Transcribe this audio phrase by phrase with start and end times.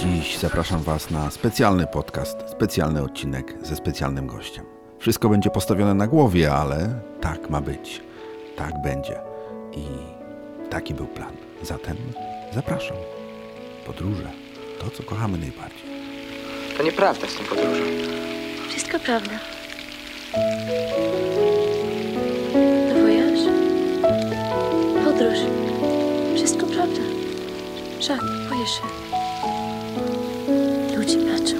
[0.00, 4.64] Dziś zapraszam Was na specjalny podcast, specjalny odcinek ze specjalnym gościem.
[4.98, 8.02] Wszystko będzie postawione na głowie, ale tak ma być.
[8.56, 9.20] Tak będzie.
[9.72, 9.84] I
[10.70, 11.32] taki był plan.
[11.62, 11.96] Zatem
[12.54, 12.96] zapraszam.
[13.86, 14.30] Podróże
[14.78, 15.88] to, co kochamy najbardziej.
[16.76, 17.84] To nieprawda z tą podróżą.
[18.68, 19.57] Wszystko prawda.
[25.38, 26.36] Podróż.
[26.36, 27.00] Wszystko prawda.
[28.00, 28.82] Żart, boję się.
[30.96, 31.56] Ludzie patrzą.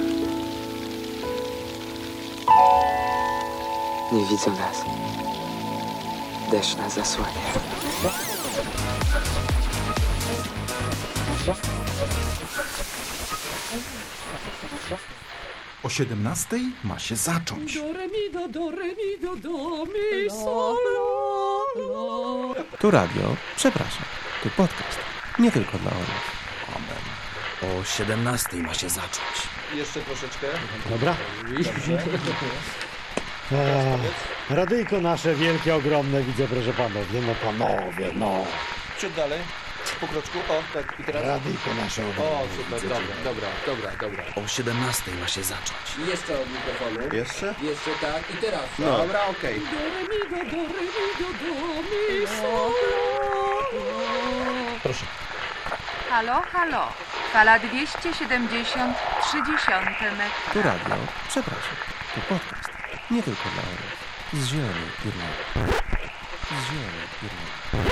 [4.11, 4.81] Nie widzą nas.
[6.51, 7.41] Deszcz nas zasłania.
[15.83, 17.75] O 17 ma się zacząć.
[17.75, 21.08] Do, re, mi, do, do, re, mi, do, do, mi, sol.
[22.79, 24.05] Tu radio, przepraszam,
[24.43, 24.99] tu podcast.
[25.39, 26.39] Nie tylko dla orłów.
[27.61, 29.35] O 17 ma się zacząć.
[30.89, 31.15] Dobra.
[33.51, 33.97] Eee,
[34.49, 38.45] Radyjko nasze wielkie, ogromne, widzę, proszę panowie, no panowie, no.
[39.01, 39.39] Ciut dalej.
[40.01, 40.37] Po kroczku.
[40.49, 40.99] O, tak.
[40.99, 41.25] I teraz.
[41.25, 42.01] Radyjko nasze.
[42.03, 42.81] O, super.
[42.81, 44.23] Dobra, dobra, dobra, dobra.
[44.35, 45.97] O 17 ma się zacząć.
[46.07, 47.15] Jeszcze od mikrofonu.
[47.15, 47.55] Jeszcze?
[47.61, 48.23] Jeszcze tak.
[48.33, 48.65] I teraz.
[48.79, 48.97] No.
[48.97, 49.61] Dobra, okej.
[54.83, 54.93] La.
[56.09, 56.87] Halo, halo.
[57.33, 59.37] Fala 273
[60.17, 60.53] metr.
[60.53, 60.95] Tu radio,
[61.27, 61.75] przepraszam,
[62.15, 62.69] tu podcast.
[63.11, 63.95] Nie tylko dla orłów.
[64.33, 65.45] Z zielonej Irlandii.
[66.49, 67.88] Z zielonej Irlandii.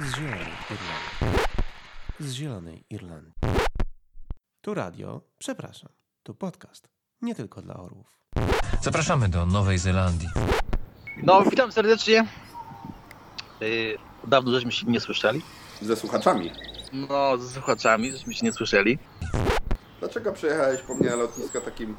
[0.00, 1.46] Z zielonej Irlandii.
[2.20, 3.32] Z zielonej Irlandii.
[4.60, 5.90] Tu radio, przepraszam,
[6.22, 6.88] tu podcast.
[7.22, 8.06] Nie tylko dla orłów.
[8.82, 10.28] Zapraszamy do Nowej Zelandii.
[11.22, 12.26] No, witam serdecznie.
[13.60, 15.42] Yy, dawno żeśmy się nie słyszeli.
[15.82, 16.52] Ze słuchaczami.
[16.92, 18.98] No, z słuchaczami żeśmy się nie słyszeli.
[20.00, 21.96] Dlaczego przyjechałeś po mnie na lotnisko takim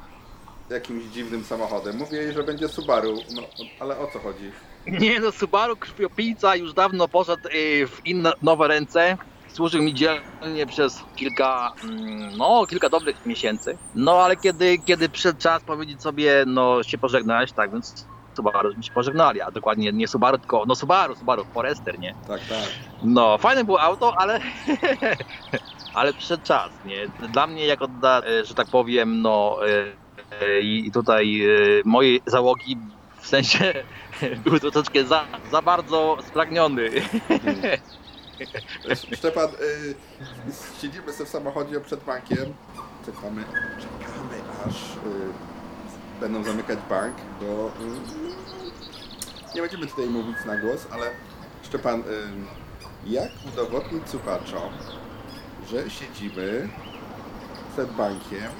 [0.70, 1.98] jakimś dziwnym samochodem?
[1.98, 3.42] Mówiłeś, że będzie Subaru, no
[3.80, 4.52] ale o co chodzi?
[4.88, 9.18] Nie no, Subaru krwiopijca już dawno poszedł yy, w inne, nowe ręce.
[9.48, 13.78] Służył mi dzielnie przez kilka, mm, no, kilka dobrych miesięcy.
[13.96, 18.92] No, ale kiedy, kiedy przyszedł czas powiedzieć sobie, no, się pożegnać, tak więc Subaru się
[18.94, 22.16] pożegnali, a dokładnie nie Subaru, tylko, no Subaru, Subaru Forester, nie?
[22.28, 22.70] Tak, tak.
[23.02, 24.40] No, fajne było auto, ale.
[25.94, 27.08] ale przyszedł czas, nie?
[27.30, 29.60] Dla mnie, jako, da, e, że tak powiem, no.
[30.42, 31.42] e, I tutaj
[31.86, 32.78] mojej załogi
[33.28, 33.74] w sensie
[34.46, 36.90] był troszeczkę za, za bardzo spragniony.
[39.18, 39.96] Szczepan, y,
[40.82, 42.54] siedzimy sobie w samochodzie przed bankiem.
[43.06, 43.44] Czekamy,
[43.80, 44.36] czekamy
[44.68, 51.06] aż y, będą zamykać bank, bo y, nie będziemy tutaj mówić na głos, ale
[51.64, 52.04] Szczepan, y,
[53.06, 54.72] jak udowodnić słuchaczom,
[55.72, 56.70] że siedzimy
[57.74, 58.52] przed bankiem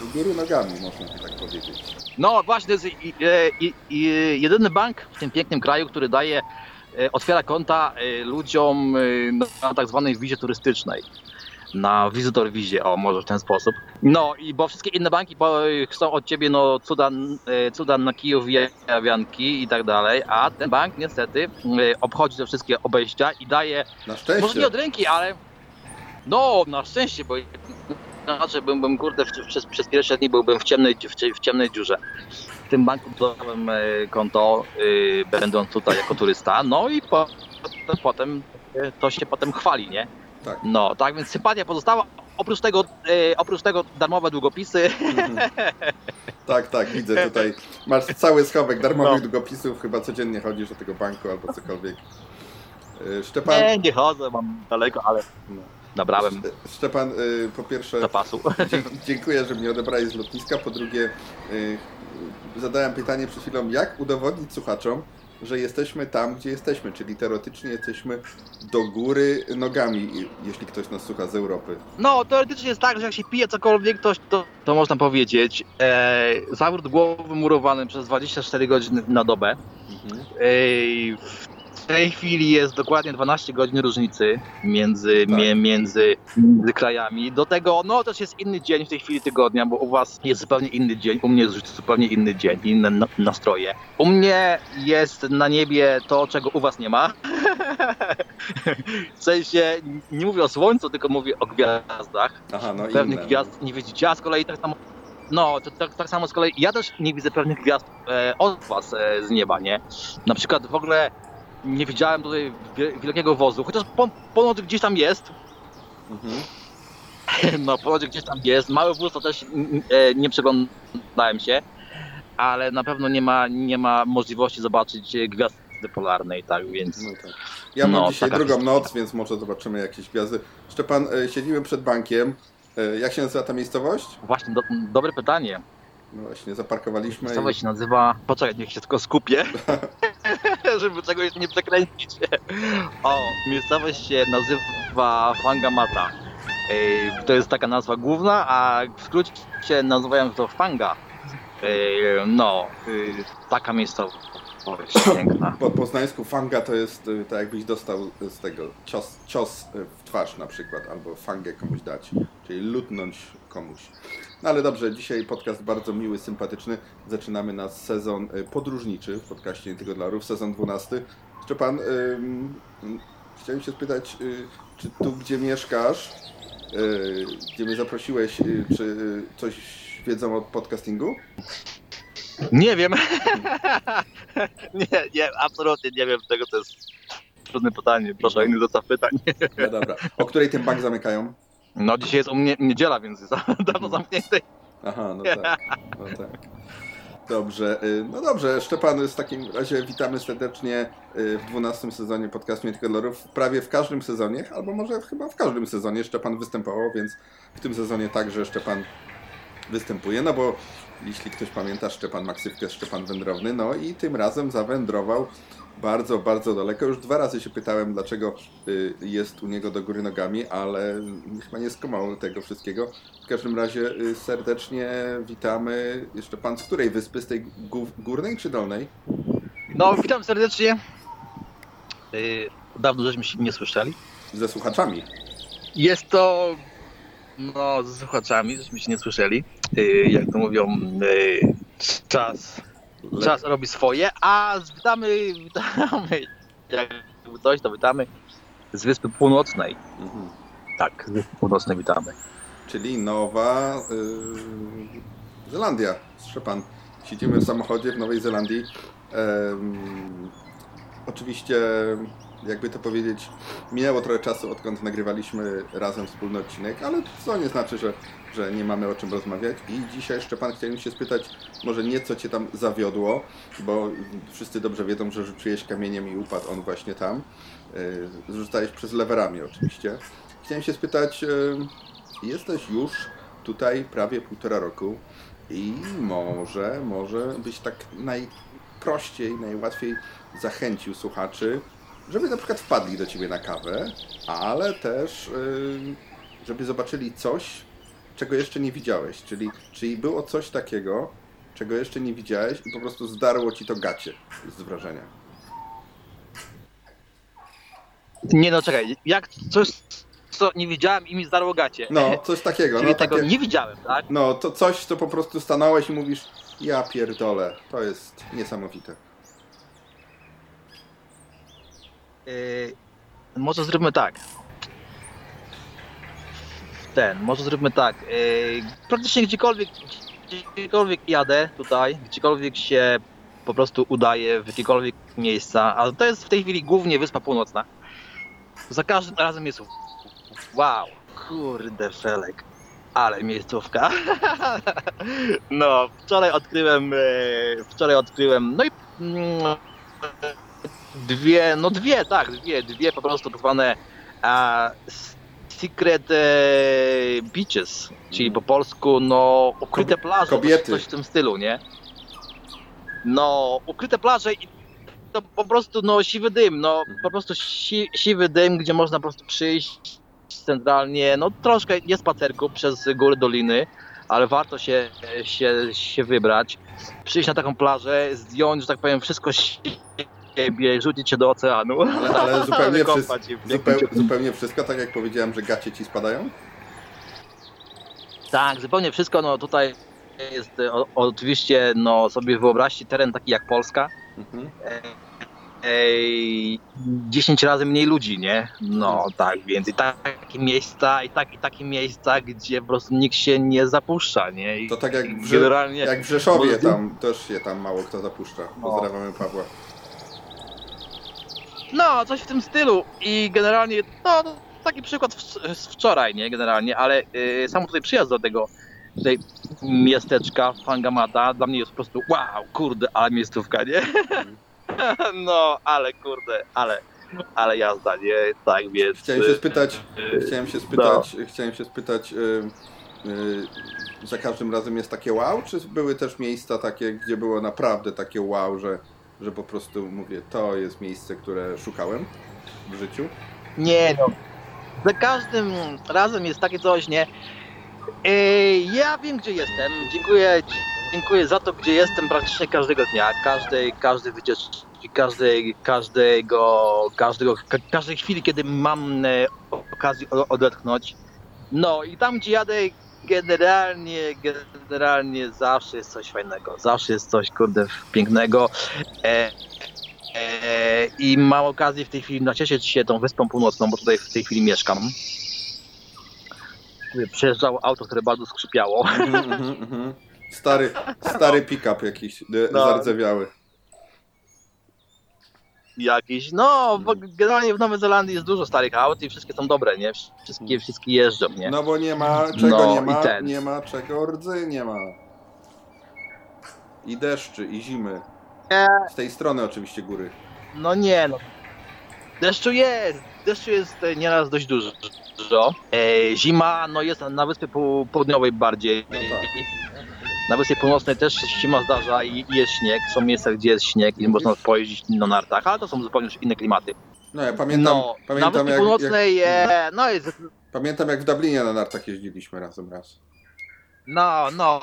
[0.00, 1.78] do góry nogami, można by tak powiedzieć.
[2.18, 4.00] No właśnie, to jest i, e, i, i,
[4.42, 6.40] jedyny bank w tym pięknym kraju, który daje,
[6.98, 9.00] e, otwiera konta e, ludziom e,
[9.62, 11.02] na tak zwanej wizie turystycznej.
[11.74, 13.74] Na wizytor wizie, o może w ten sposób.
[14.02, 15.58] No i bo wszystkie inne banki po,
[15.90, 17.10] chcą od ciebie no cuda,
[17.46, 18.44] e, cuda na kijów,
[18.88, 23.84] jawianki i tak dalej, a ten bank niestety e, obchodzi te wszystkie obejścia i daje
[24.06, 24.42] Na szczęście.
[24.42, 25.34] może nie od ręki, ale
[26.26, 27.34] no na szczęście, bo
[28.24, 31.98] inaczej byłbym kurde w, przez, przez pierwsze dni byłbym w ciemnej, w, w ciemnej dziurze.
[32.66, 33.74] W tym banku dodałem e,
[34.10, 37.26] konto, y, będąc tutaj jako turysta, no i po,
[38.02, 38.42] potem
[38.74, 40.06] e, to się potem chwali, nie?
[40.44, 40.58] Tak.
[40.64, 42.06] No, tak więc sympatia pozostała.
[42.36, 42.84] Oprócz tego,
[43.30, 44.90] e, oprócz tego darmowe długopisy.
[46.46, 47.54] Tak, tak, widzę tutaj.
[47.86, 49.28] Masz cały schowek darmowych No.
[49.28, 51.96] długopisów, chyba codziennie chodzisz do tego banku albo cokolwiek.
[53.24, 55.62] Szczepan, Nie, nie chodzę, mam daleko, ale No.
[56.00, 58.40] Nabrałem Sz- Szczepan, y, po pierwsze zapasu.
[59.06, 60.58] dziękuję, że mnie odebrałeś z lotniska.
[60.58, 61.10] Po drugie,
[61.52, 61.78] y,
[62.56, 65.02] zadałem pytanie przed chwilą, jak udowodnić słuchaczom,
[65.42, 68.18] że jesteśmy tam, gdzie jesteśmy, czyli teoretycznie jesteśmy
[68.72, 70.10] do góry nogami,
[70.44, 71.76] jeśli ktoś nas słucha z Europy.
[71.98, 76.32] No, teoretycznie jest tak, że jak się pije cokolwiek, to, to, to można powiedzieć, e,
[76.52, 79.56] zawrót głowy murowany przez 24 godziny na dobę.
[80.40, 81.48] Ej, w
[81.94, 85.38] tej chwili jest dokładnie 12 godzin różnicy między, Tak.
[85.38, 87.32] mie, między, między krajami.
[87.32, 90.40] Do tego, no też jest inny dzień w tej chwili tygodnia, bo u was jest
[90.40, 93.74] zupełnie inny dzień, u mnie jest zupełnie inny dzień, inne na- nastroje.
[93.98, 97.12] U mnie jest na niebie to, czego u was nie ma.
[99.18, 99.76] W sensie,
[100.10, 103.26] nie mówię o słońcu, tylko mówię o gwiazdach Aha, no pewnych inne.
[103.26, 104.74] gwiazd nie widzicie, a z kolei tak samo.
[105.30, 108.64] No, to, tak, tak samo z kolei ja też nie widzę pewnych gwiazd e, od
[108.64, 109.80] was e, z nieba, nie?
[110.26, 111.10] Na przykład w ogóle
[111.64, 115.22] nie widziałem tutaj wie- wielkiego wozu, chociaż po, ponoć gdzieś tam jest.
[117.58, 118.68] No, ponoć gdzieś tam jest.
[118.68, 119.42] Mały wóz to też
[119.90, 121.62] e, nie przeglądałem się,
[122.36, 127.02] ale na pewno nie ma, nie ma możliwości zobaczyć gwiazdy polarnej, tak więc.
[127.02, 127.32] No tak.
[127.76, 128.72] Ja mam no, dzisiaj drugą historia.
[128.72, 130.40] noc, więc może zobaczymy jakieś gwiazdy.
[130.68, 132.34] Szczepan, e, siedzimy przed bankiem.
[132.78, 134.06] E, Jak się nazywa ta miejscowość?
[134.22, 134.60] Właśnie, do,
[134.92, 135.60] dobre pytanie.
[136.12, 137.26] No właśnie, zaparkowaliśmy.
[137.26, 138.14] Miejscowość i- się nazywa.
[138.26, 139.44] Poczekaj, niech się tylko skupię,
[140.80, 142.18] żeby czegoś nie przekręcić.
[143.02, 143.18] O,
[143.50, 146.08] miejscowość się nazywa Fangamata.
[147.26, 150.96] To jest taka nazwa główna, a w skrócie nazywają to Fanga.
[152.26, 152.70] No,
[153.48, 154.14] taka miejscowość
[155.14, 155.56] piękna.
[155.60, 160.04] Po poznańsku fanga to jest y, tak jakbyś dostał z tego cios, cios y, w
[160.04, 162.10] twarz na przykład, albo fangę komuś dać,
[162.46, 163.78] czyli lutnąć komuś.
[164.42, 166.78] No ale dobrze, dzisiaj podcast bardzo miły, sympatyczny.
[167.08, 171.02] Zaczynamy nasz sezon y, podróżniczy w podcaście Nie Tylko dla Rów, sezon 12.
[171.44, 171.78] Szczepan,
[173.42, 174.16] chciałem się spytać,
[174.76, 176.12] czy tu gdzie mieszkasz,
[177.54, 178.36] gdzie mnie zaprosiłeś,
[178.76, 178.96] czy
[179.36, 179.60] coś
[180.06, 181.14] wiedzą o podcastingu?
[182.52, 182.92] Nie wiem.
[184.74, 186.70] nie, nie, absolutnie nie wiem tego, to jest
[187.44, 188.14] trudne pytanie.
[188.14, 189.10] Proszę o inny zestaw pytań.
[189.58, 189.94] No dobra.
[190.18, 191.32] O której ten bank zamykają?
[191.76, 193.32] No dzisiaj jest u mnie niedziela, więc jest
[193.72, 194.40] dawno zamknięty.
[194.84, 195.60] Aha, no tak.
[195.98, 196.50] No tak.
[197.28, 202.66] Dobrze, y, no dobrze, Szczepan, w takim razie witamy serdecznie y, w 12 sezonie podcastu
[202.66, 203.12] Nie Tylko.
[203.34, 207.12] Prawie w każdym sezonie, albo może chyba w każdym sezonie Szczepan występował, więc
[207.54, 208.84] w tym sezonie także Szczepan
[209.70, 210.56] występuje, no bo
[211.06, 215.26] jeśli ktoś pamięta, Szczepan ma ksywkę Szczepan Wędrowny, no i tym razem zawędrował
[215.82, 216.84] bardzo, bardzo daleko.
[216.86, 218.34] Już dwa razy się pytałem, dlaczego
[218.68, 220.94] y, jest u niego do góry nogami, ale
[221.44, 222.90] chyba nie skumał tego wszystkiego.
[223.24, 224.90] W każdym razie y, serdecznie
[225.26, 226.04] witamy.
[226.14, 227.22] Jeszcze pan z której wyspy?
[227.22, 228.88] Z tej gó- górnej czy dolnej?
[229.74, 230.78] No, witam serdecznie.
[232.12, 233.94] Yy, dawno żeśmy się nie słyszeli.
[234.34, 235.02] Ze słuchaczami.
[235.76, 236.56] Jest to,
[237.38, 239.44] no, z słuchaczami, żeśmy się nie słyszeli.
[239.72, 240.66] Yy, jak to mówią,
[241.00, 241.54] yy,
[242.08, 242.60] czas,
[243.22, 246.20] czas robi swoje, a z- witamy, witamy,
[246.70, 248.06] jakby coś, to witamy
[248.72, 249.76] z Wyspy Północnej.
[250.78, 252.12] Tak, z Wyspy Północnej witamy.
[252.66, 253.76] Czyli Nowa
[255.48, 255.94] y, Zelandia.
[256.30, 256.62] Szczepan.
[257.04, 258.64] Siedzimy w samochodzie w Nowej Zelandii.
[261.06, 261.56] Oczywiście,
[262.46, 263.28] jakby to powiedzieć,
[263.72, 267.92] minęło trochę czasu, odkąd nagrywaliśmy razem wspólny odcinek, ale co nie znaczy, że,
[268.34, 269.56] że nie mamy o czym rozmawiać.
[269.68, 271.30] I dzisiaj, Szczepan, chciałem się spytać,
[271.64, 273.22] może nieco Cię tam zawiodło,
[273.60, 273.90] bo
[274.32, 277.22] wszyscy dobrze wiedzą, że rzuciłeś kamieniem i upadł on właśnie tam.
[278.28, 279.98] Y, Rzucałeś przez lewerami oczywiście.
[280.44, 281.56] Chciałem się spytać, y,
[282.22, 282.92] jesteś już
[283.44, 284.98] tutaj prawie półtora roku
[285.50, 289.96] i może, może byś tak najprościej, najłatwiej
[290.42, 291.60] zachęcił słuchaczy,
[292.08, 293.92] żeby na przykład wpadli do Ciebie na kawę,
[294.26, 295.94] ale też y,
[296.46, 297.44] żeby zobaczyli coś,
[298.16, 301.10] czego jeszcze nie widziałeś, czyli, czyli było coś takiego,
[301.54, 304.12] czego jeszcze nie widziałeś i po prostu zdarło Ci to gacie
[304.58, 305.02] z wrażenia.
[308.24, 309.68] Nie no, czekaj, jak coś,
[310.30, 311.86] co nie widziałem i mi zdarło gacie.
[311.90, 312.78] No, coś takiego.
[312.78, 314.04] Czyli no, tego takie- nie widziałem, tak?
[314.10, 316.28] No, to coś, co po prostu stanąłeś i mówisz,
[316.60, 318.92] ja pierdolę, to jest niesamowite.
[318.92, 318.96] Yy,
[323.36, 324.14] może zróbmy tak.
[326.94, 327.96] Ten, może zróbmy tak.
[328.02, 329.68] Yy, praktycznie gdziekolwiek,
[330.56, 332.98] gdziekolwiek jadę tutaj, gdziekolwiek się
[333.44, 337.64] po prostu udaję, w jakiekolwiek miejsca, ale to jest w tej chwili głównie Wyspa Północna.
[338.70, 339.60] Za każdym razem jest
[340.54, 340.86] wow,
[341.28, 342.44] kurde felek,
[342.94, 343.90] ale miejscówka.
[345.50, 346.96] No, wczoraj odkryłem, e,
[347.68, 348.70] wczoraj odkryłem, no i
[349.00, 349.56] mm,
[350.94, 353.76] dwie, no dwie, tak, dwie, dwie po prostu tak zwane
[354.22, 354.70] a,
[355.52, 356.14] secret e,
[357.34, 360.72] beaches, czyli po polsku, no, ukryte plaże, kobiety.
[360.72, 361.58] Coś, w tym stylu, nie?
[363.04, 364.48] No, ukryte plaże i
[365.12, 369.02] to po prostu, no, siwy dym, no, po prostu si, siwy dym, gdzie można po
[369.02, 370.00] prostu przyjść
[370.44, 373.66] centralnie, no, troszkę nie spacerku przez góry, doliny,
[374.08, 374.90] ale warto się,
[375.22, 376.58] się, się wybrać,
[377.04, 379.30] przyjść na taką plażę, zdjąć, że tak powiem, wszystko
[380.32, 381.82] z siebie, rzucić się do oceanu.
[381.82, 385.72] Ale, ale zupełnie, wszystko, się w zupeł, pięknym zupełnie wszystko, tak jak powiedziałem, że gacie
[385.72, 386.30] Ci spadają?
[388.30, 389.22] Tak, zupełnie wszystko.
[389.22, 389.74] No tutaj
[390.32, 393.88] jest e, o, oczywiście, no sobie wyobraźcie teren taki jak Polska.
[394.18, 394.50] Mhm.
[394.64, 394.80] E,
[395.64, 396.60] Ej,
[397.10, 398.48] 10 razy mniej ludzi, nie?
[398.60, 403.14] No tak, więc i takie miejsca, i, tak, i takie miejsca, gdzie po prostu nikt
[403.14, 404.60] się nie zapuszcza, nie?
[404.60, 408.00] I To tak jak w, generalnie jak w Rzeszowie, tam też się tam mało kto
[408.00, 408.42] zapuszcza.
[408.62, 409.42] Pozdrawiamy Pawła.
[411.72, 414.22] No, coś w tym stylu i generalnie, no,
[414.64, 418.48] taki przykład w- z wczoraj, nie, generalnie, ale y, sam tutaj przyjazd do tego
[418.96, 419.18] tutaj
[419.62, 423.82] miasteczka Fangamata dla mnie jest po prostu wow, kurde, ale miejscówka, nie?
[425.14, 426.80] No, ale kurde, ale,
[427.34, 428.14] ale jazda, nie?
[428.44, 428.98] Tak więc...
[428.98, 429.80] Chciałem się spytać,
[430.14, 430.64] y, chciałem się no.
[430.64, 432.16] spytać, chciałem się spytać, y,
[433.06, 437.92] y, za każdym razem jest takie wow, czy były też miejsca takie, gdzie było naprawdę
[437.92, 438.78] takie wow, że,
[439.20, 442.06] że po prostu mówię, to jest miejsce, które szukałem
[442.66, 443.08] w życiu?
[443.56, 444.06] Nie no.
[444.84, 445.52] Za każdym
[445.88, 447.06] razem jest takie coś, nie?
[448.04, 449.72] Ej, ja wiem gdzie jestem.
[449.92, 450.40] Dziękuję,
[450.92, 457.58] dziękuję za to, gdzie jestem praktycznie każdego dnia, każdej, każdej wycieczki, każdej, każdego, każdego, ka-
[457.70, 460.96] każdej chwili, kiedy mam e, okazję odetchnąć.
[461.50, 462.54] No i tam gdzie jadę
[463.04, 464.14] generalnie,
[464.68, 468.48] generalnie zawsze jest coś fajnego, zawsze jest coś kurde pięknego.
[469.04, 469.30] E,
[470.14, 474.12] E, I mam okazję w tej chwili nacieszyć się tą wyspą północną, bo tutaj w
[474.12, 474.78] tej chwili mieszkam.
[477.12, 478.88] Przejeżdżało auto, które bardzo skrzypiało.
[478.88, 479.94] Mhm, mhm, mhm.
[480.32, 480.70] Stary,
[481.16, 482.66] stary pick-up jakiś, y, No.
[482.66, 483.26] zardzewiały.
[485.84, 489.78] Jakiś, no, bo generalnie w Nowej Zelandii jest dużo starych aut i wszystkie są dobre,
[489.78, 489.92] nie?
[490.24, 491.50] Wszystkie, wszystkie jeżdżą, nie?
[491.50, 493.24] No bo nie ma czego No, nie i ma, ten.
[493.26, 494.74] nie ma czego rdzy nie ma.
[496.86, 498.00] I deszczy, i zimy.
[498.90, 500.10] Z tej strony oczywiście góry.
[500.54, 501.18] No nie, no.
[502.20, 504.70] Deszczu jest, deszczu jest e, nieraz dość dużo.
[505.72, 508.86] E, zima, no jest na wyspie Pół- południowej bardziej.
[510.30, 512.80] Na wyspie północnej też się zima zdarza i i jest śnieg.
[512.94, 516.22] Są miejsca, gdzie jest śnieg i można pojeździć na nartach, ale to są zupełnie już
[516.22, 516.74] inne klimaty.
[517.14, 521.00] No ja pamiętam, no, na pamiętam wyspie jak, północnej, jak, e, no jest Pamiętam jak
[521.00, 522.98] w Dublinie na nartach jeździliśmy razem raz.
[523.86, 524.60] No, no.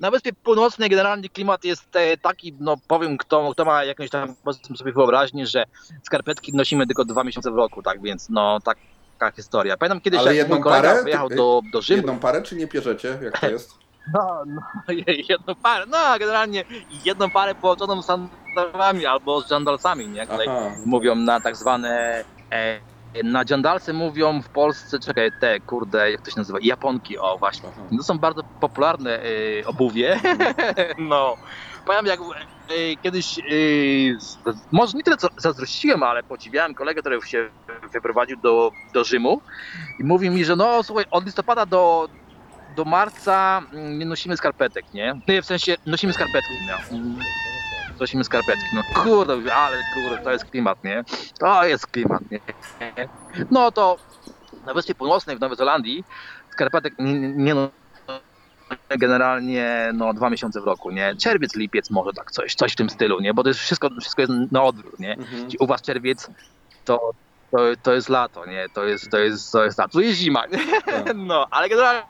[0.00, 4.34] Na Wyspie Północnej generalnie klimat jest e, taki, no powiem, kto, kto ma jakąś tam
[4.44, 5.64] powiedzmy sobie wyobraźnię, że
[6.02, 9.76] skarpetki nosimy tylko dwa miesiące w roku, tak więc no taka historia.
[9.76, 11.02] Pamiętam kiedyś, Ale jak jedną mój kolega parę?
[11.02, 11.96] wyjechał do, do Rzymu.
[11.96, 13.18] Jedną parę czy nie pierzecie?
[13.22, 13.87] Jak to jest?
[14.14, 14.62] No, no,
[15.30, 16.64] jedną parę, no generalnie
[17.04, 20.26] jedną parę połączoną z sandałami albo z żandalsami, nie?
[20.26, 20.76] Tutaj Aha.
[20.86, 22.24] mówią na tak zwane,
[22.54, 22.80] e,
[23.24, 27.70] na żandalsy mówią w Polsce, czekaj, te kurde, jak to się nazywa, japonki, o właśnie.
[27.96, 29.26] To są bardzo popularne e,
[29.66, 30.20] obuwie,
[30.98, 31.36] no.
[31.86, 32.20] Pamiętam jak
[32.68, 33.42] e, kiedyś, e,
[34.72, 37.50] może nie tyle co zazdrościłem, ale podziwiałem kolegę, który się
[37.92, 39.40] wyprowadził do, do Rzymu
[40.00, 42.08] i mówi mi, że no słuchaj, od listopada do,
[42.78, 45.20] do marca mm, nie nosimy skarpetek, nie?
[45.28, 46.96] Nie, w sensie nosimy skarpetki, no.
[46.96, 47.16] Mm,
[48.00, 51.04] Nosimy skarpetki, no kurde, ale kurde, to jest klimat, nie?
[51.38, 52.40] To jest klimat, nie?
[53.50, 53.96] No to
[54.66, 56.04] na Wyspie Północnej w Nowej Zelandii
[56.52, 57.70] skarpetek nie, nie, no,
[58.98, 61.16] generalnie no dwa miesiące w roku, nie?
[61.16, 63.34] Czerwiec, lipiec może tak coś, coś w tym stylu, nie?
[63.34, 65.12] Bo to jest wszystko, wszystko jest na odwrót, nie?
[65.12, 65.48] Mhm.
[65.60, 66.30] U was czerwiec
[66.84, 67.10] to,
[67.50, 68.66] to, to jest lato, nie?
[68.74, 70.58] To jest, to jest, to jest lato, tu jest zima, nie?
[71.14, 72.02] No, ale generalnie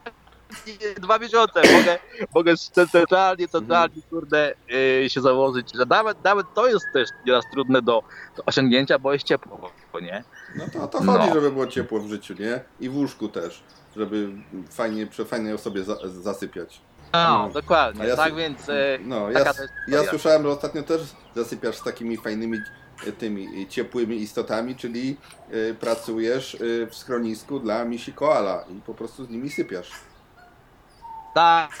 [0.97, 1.99] dwa miesiące mogę,
[2.35, 2.57] mogę
[2.91, 4.53] centralnie, centralnie, kurde,
[5.01, 8.03] yy, się założyć, że nawet, nawet to jest też nieraz trudne do,
[8.37, 10.23] do osiągnięcia, bo jest ciepło, nie?
[10.55, 11.33] No to o to chodzi, No.
[11.33, 12.61] żeby było ciepło w życiu, nie?
[12.79, 13.63] I w łóżku też,
[13.95, 14.29] żeby
[14.71, 16.81] fajnie, przy fajnej osobie za, zasypiać.
[17.13, 19.53] No, dokładnie, A ja tak więc e, No, ja,
[19.87, 21.01] ja słyszałem, że ostatnio też
[21.35, 22.57] zasypiasz z takimi fajnymi
[23.07, 25.17] e, tymi e, ciepłymi istotami, czyli
[25.51, 29.91] e, pracujesz e, w schronisku dla misi koala i po prostu z nimi sypiasz.
[31.33, 31.71] Tak,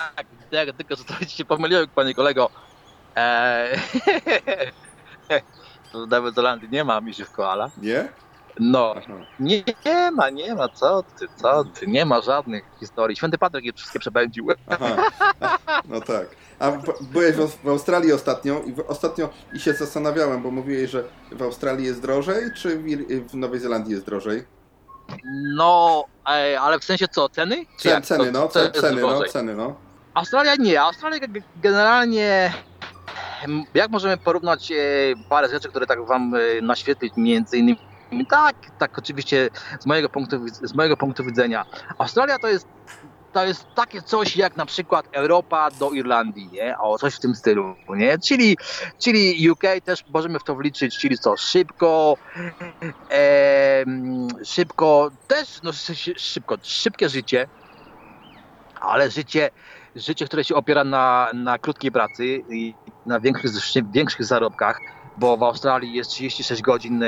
[0.51, 2.49] tak, tylko że ci się pomyliłem, panie kolego.
[3.15, 3.79] Eee,
[5.93, 7.71] w Nowej Zelandii nie ma misiów koala.
[7.81, 8.09] Nie?
[8.59, 8.95] No,
[9.39, 13.17] nie, nie ma, nie ma, co ty, co ty, nie ma żadnych historii.
[13.17, 14.47] Święty Patryk je wszystkie przepędził.
[15.89, 16.27] No tak.
[16.59, 21.85] A byłeś w, Australii ostatnio i ostatnio i się zastanawiałem, bo mówiłeś, że w Australii
[21.85, 22.83] jest drożej, czy
[23.27, 24.43] w Nowej Zelandii jest drożej?
[25.55, 27.65] No, e, ale w sensie co, ceny?
[27.79, 29.81] Czy Cen, ceny, no, co ce, jest ceny, no, ceny, no.
[30.13, 32.53] Australia nie, Australia ge- generalnie
[33.43, 34.75] em, jak możemy porównać e,
[35.29, 37.79] parę rzeczy, które tak wam e, naświetlić między innymi
[38.29, 39.49] tak, tak oczywiście
[39.79, 41.65] z mojego punktu, z mojego punktu widzenia.
[41.99, 42.67] Australia to jest
[43.33, 46.75] to jest takie coś jak na przykład Europa do Irlandii, nie?
[46.79, 48.17] O, coś w tym stylu, nie?
[48.19, 48.57] Czyli,
[49.01, 52.15] czyli UK też możemy w to wliczyć, czyli co, szybko,
[53.09, 57.47] em, szybko, też, no szy- szybko, szybkie życie,
[58.81, 59.49] ale życie,
[59.95, 62.73] życie, które się opiera na, na krótkiej pracy i
[63.05, 63.51] na większych,
[63.91, 64.79] większych zarobkach,
[65.17, 67.07] bo w Australii jest 36 godzin e,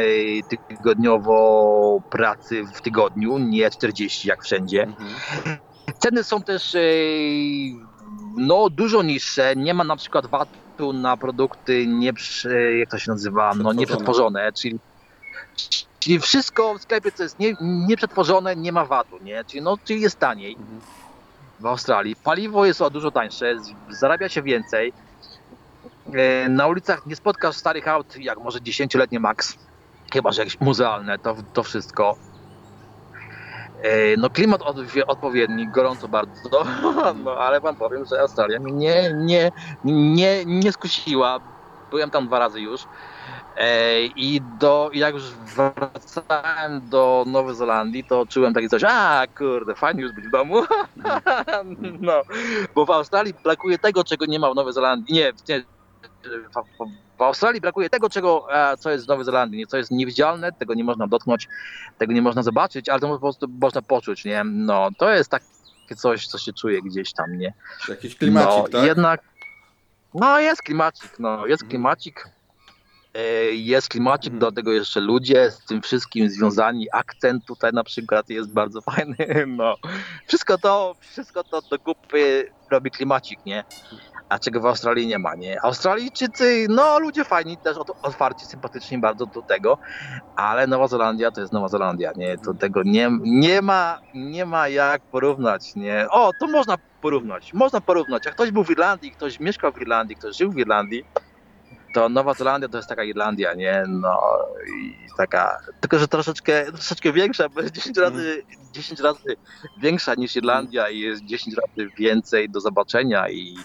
[0.67, 4.87] tygodniowo pracy w tygodniu, nie 40 jak wszędzie.
[5.99, 6.79] Ceny są też e,
[8.37, 9.55] no, dużo niższe.
[9.55, 12.13] Nie ma na przykład VAT-u na produkty nie,
[12.79, 13.79] jak to się nazywa, no, Przetworzone.
[13.79, 14.79] nieprzetworzone, czyli
[15.99, 19.45] Czyli wszystko w sklepie, co jest nie, nieprzetworzone, nie ma VAT-u, nie?
[19.45, 20.57] Czyli, no, czyli jest taniej
[21.59, 22.15] w Australii.
[22.23, 23.55] Paliwo jest o dużo tańsze,
[23.89, 24.93] zarabia się więcej.
[26.13, 29.57] E, Na ulicach nie spotkasz starych aut, jak może 10-letnie max,
[30.13, 32.17] chyba że jakieś muzealne, to, to wszystko.
[33.81, 36.65] E, No klimat od, odpowiedni, gorąco bardzo,
[37.23, 39.51] no ale wam powiem, że Australia mnie nie,
[39.83, 41.39] nie, nie, skusiła.
[41.91, 42.81] Byłem tam dwa razy już.
[43.57, 49.75] E, I do, jak już wracałem do Nowej Zelandii, to czułem takie coś, a kurde,
[49.75, 50.63] fajnie już być w domu.
[51.99, 52.21] no,
[52.75, 55.15] bo w Australii brakuje tego, czego nie ma w Nowej Zelandii.
[55.15, 55.63] Nie, nie
[57.21, 60.73] w, Australii brakuje tego, czego, e, co jest w Nowej Zelandii, co jest niewidzialne, tego
[60.73, 61.47] nie można dotknąć,
[61.97, 64.43] tego nie można zobaczyć, ale to po prostu można poczuć, nie?
[64.43, 65.45] No, to jest takie
[65.97, 67.53] coś, co się czuje gdzieś tam, nie?
[67.89, 68.85] Jakiś klimacik, no, tak?
[68.85, 69.21] Jednak,
[70.13, 72.29] no jest klimacik, no, jest klimacik.
[73.13, 78.29] E, Jest klimacik, do tego jeszcze ludzie z tym wszystkim związani, akcent tutaj na przykład
[78.29, 79.75] jest bardzo fajny, no.
[80.27, 83.63] Wszystko to, wszystko to do kupy robi klimacik, nie?
[84.31, 85.57] A czego w Australii nie ma, nie?
[85.63, 89.77] Australijczycy, no ludzie fajni, też ot- otwarci, sympatyczni bardzo do tego,
[90.35, 92.35] ale Nowa Zelandia to jest Nowa Zelandia, nie?
[92.45, 96.05] To tego nie, nie ma, nie ma jak porównać, nie?
[96.11, 98.25] O, to można porównać, można porównać.
[98.25, 101.03] Jak ktoś był w Irlandii, ktoś mieszkał w Irlandii, ktoś żył w Irlandii,
[101.93, 103.83] to Nowa Zelandia to jest taka Irlandia, nie?
[103.87, 104.19] No
[104.75, 109.35] i taka, tylko że troszeczkę, troszeczkę większa, bo jest 10 razy, 10 razy
[109.81, 113.55] większa niż Irlandia i jest 10 razy więcej do zobaczenia i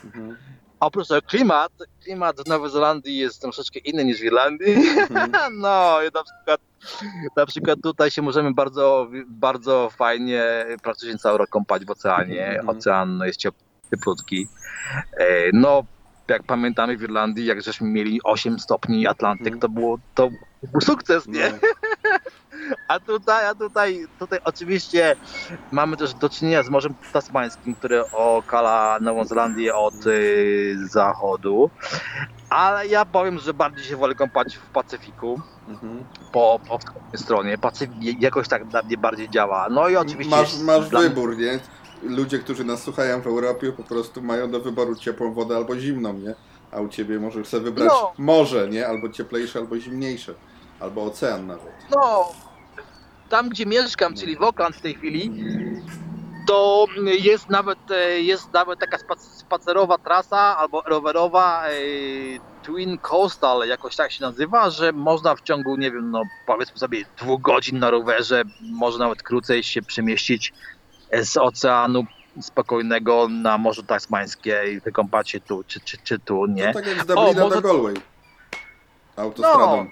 [0.80, 1.73] oprócz tego klimat,
[2.04, 4.76] klimat w Nowej Zelandii jest troszeczkę inny niż w Irlandii.
[5.52, 6.61] No i na przykład,
[7.37, 12.61] na przykład tutaj się możemy bardzo, bardzo fajnie praktycznie cały rok kąpać w oceanie.
[12.66, 13.40] Ocean jest
[13.90, 14.49] cieplutki.
[15.18, 15.85] E, No
[16.28, 20.30] jak pamiętamy w Irlandii, jak żeśmy mieli 8 stopni Atlantyk, to było to
[20.62, 21.52] był sukces, nie?
[22.88, 25.16] A tutaj, a tutaj, tutaj oczywiście
[25.73, 31.71] mamy też do czynienia z Morzem Tasmańskim, które okala Nową Zelandię od y, zachodu.
[32.50, 35.41] Ale ja powiem, że bardziej się wolę kąpać w Pacyfiku.
[36.32, 37.58] Po, po wschodniej stronie.
[37.58, 39.69] Pacyfik jakoś tak dla mnie bardziej działa.
[39.71, 40.36] No i oczywiście.
[40.36, 41.58] Masz, masz wybór, nie?
[42.02, 46.13] Ludzie, którzy nas słuchają w Europie, po prostu mają do wyboru ciepłą wodę albo zimną,
[46.13, 46.35] nie?
[46.73, 48.13] A u ciebie możesz sobie wybrać No.
[48.19, 48.87] morze, nie?
[48.89, 50.35] Albo cieplejsze, albo zimniejsze.
[50.80, 51.73] Albo ocean nawet.
[51.91, 52.32] No,
[53.28, 55.45] tam gdzie mieszkam, czyli w Oakland w tej chwili,
[56.47, 56.87] to
[57.21, 61.71] jest nawet, e, jest nawet taka spac- spacerowa trasa albo rowerowa e,
[62.63, 67.04] Twin Coastal, jakoś tak się nazywa, że można w ciągu, nie wiem, no powiedzmy sobie
[67.19, 70.52] dwóch godzin na rowerze, może nawet krócej się przemieścić
[71.25, 72.05] z oceanu
[72.41, 76.75] spokojnego na Morzu Tasmańskie i wykąpać się tu, czy, czy, czy tu, nie?
[76.75, 77.95] Tak jak z Dublina może- do Galway.
[79.17, 79.87] Autostradą.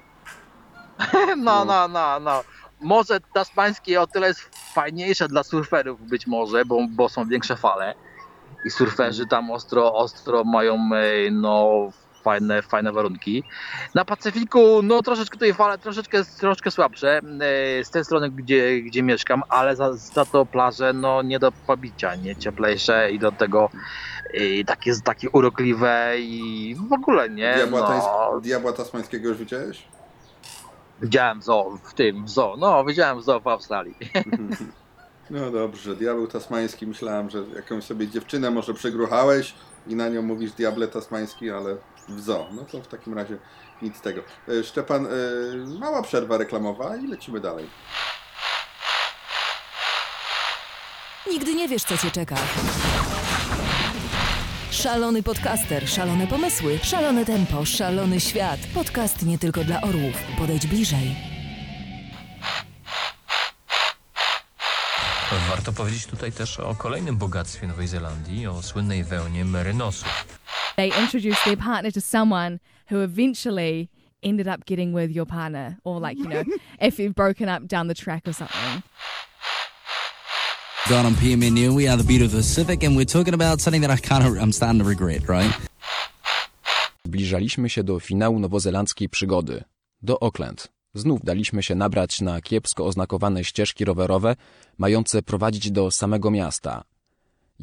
[1.37, 2.45] No, no, no, no.
[2.81, 4.41] Morze tasmańskie o tyle jest
[4.75, 7.95] fajniejsze dla surferów być może, bo, bo są większe fale
[8.67, 11.89] i surferzy tam ostro, ostro mają e, no,
[12.25, 13.43] fajne, fajne warunki.
[13.95, 19.03] Na Pacyfiku, no troszeczkę tutaj fale, troszeczkę, troszeczkę słabsze e, z tej strony, gdzie, gdzie
[19.03, 23.71] mieszkam, ale za, za to plaże, no nie do pobicia, nie cieplejsze i do tego
[24.35, 27.55] e, takie, takie urokliwe i w ogóle nie.
[27.55, 27.87] Diabła, no.
[27.87, 29.83] tańs- Diabła tasmańskiego już widziałeś?
[31.03, 32.57] Widziałem w zoo, w tym w zoo.
[32.59, 33.95] No, widziałem w zoo w Australii.
[35.31, 36.87] No dobrze, diabeł tasmański.
[36.87, 39.55] Myślałem, że jakąś sobie dziewczynę może przegruchałeś
[39.87, 41.77] i na nią mówisz diable tasmański, ale
[42.09, 42.47] w zoo.
[42.53, 43.39] No to w takim razie
[43.83, 44.21] nic z tego.
[44.49, 45.11] E, Szczepan, e,
[45.79, 47.67] mała przerwa reklamowa i lecimy dalej.
[51.31, 52.37] Nigdy nie wiesz, co cię czeka.
[54.71, 58.61] Szalony podcaster, szalone pomysły, szalone tempo, szalony świat.
[58.75, 60.15] Podcast nie tylko dla orłów.
[60.39, 61.17] Podejdź bliżej.
[65.49, 70.27] Warto powiedzieć tutaj też o kolejnym bogactwie Nowej Zelandii, o słynnej wełnie merynosów.
[70.77, 73.91] They introduced their partner to someone who eventually
[74.23, 76.45] ended up getting with your partner, or like, you know,
[76.81, 78.83] if you've broken up down the track or something.
[80.89, 81.75] God, I'm PMN Neil.
[81.75, 84.27] We are the Beauty of the Pacific, and we're talking about something that I kind
[84.27, 85.53] of, I'm starting to regret, right?
[87.07, 89.65] Zbliżaliśmy się do finału nowozelandzkiej przygody.
[90.03, 90.69] Do Auckland.
[90.95, 94.37] Znów daliśmy się nabrać na kiepsko oznakowane ścieżki rowerowe,
[94.79, 96.85] mające prowadzić do samego miasta.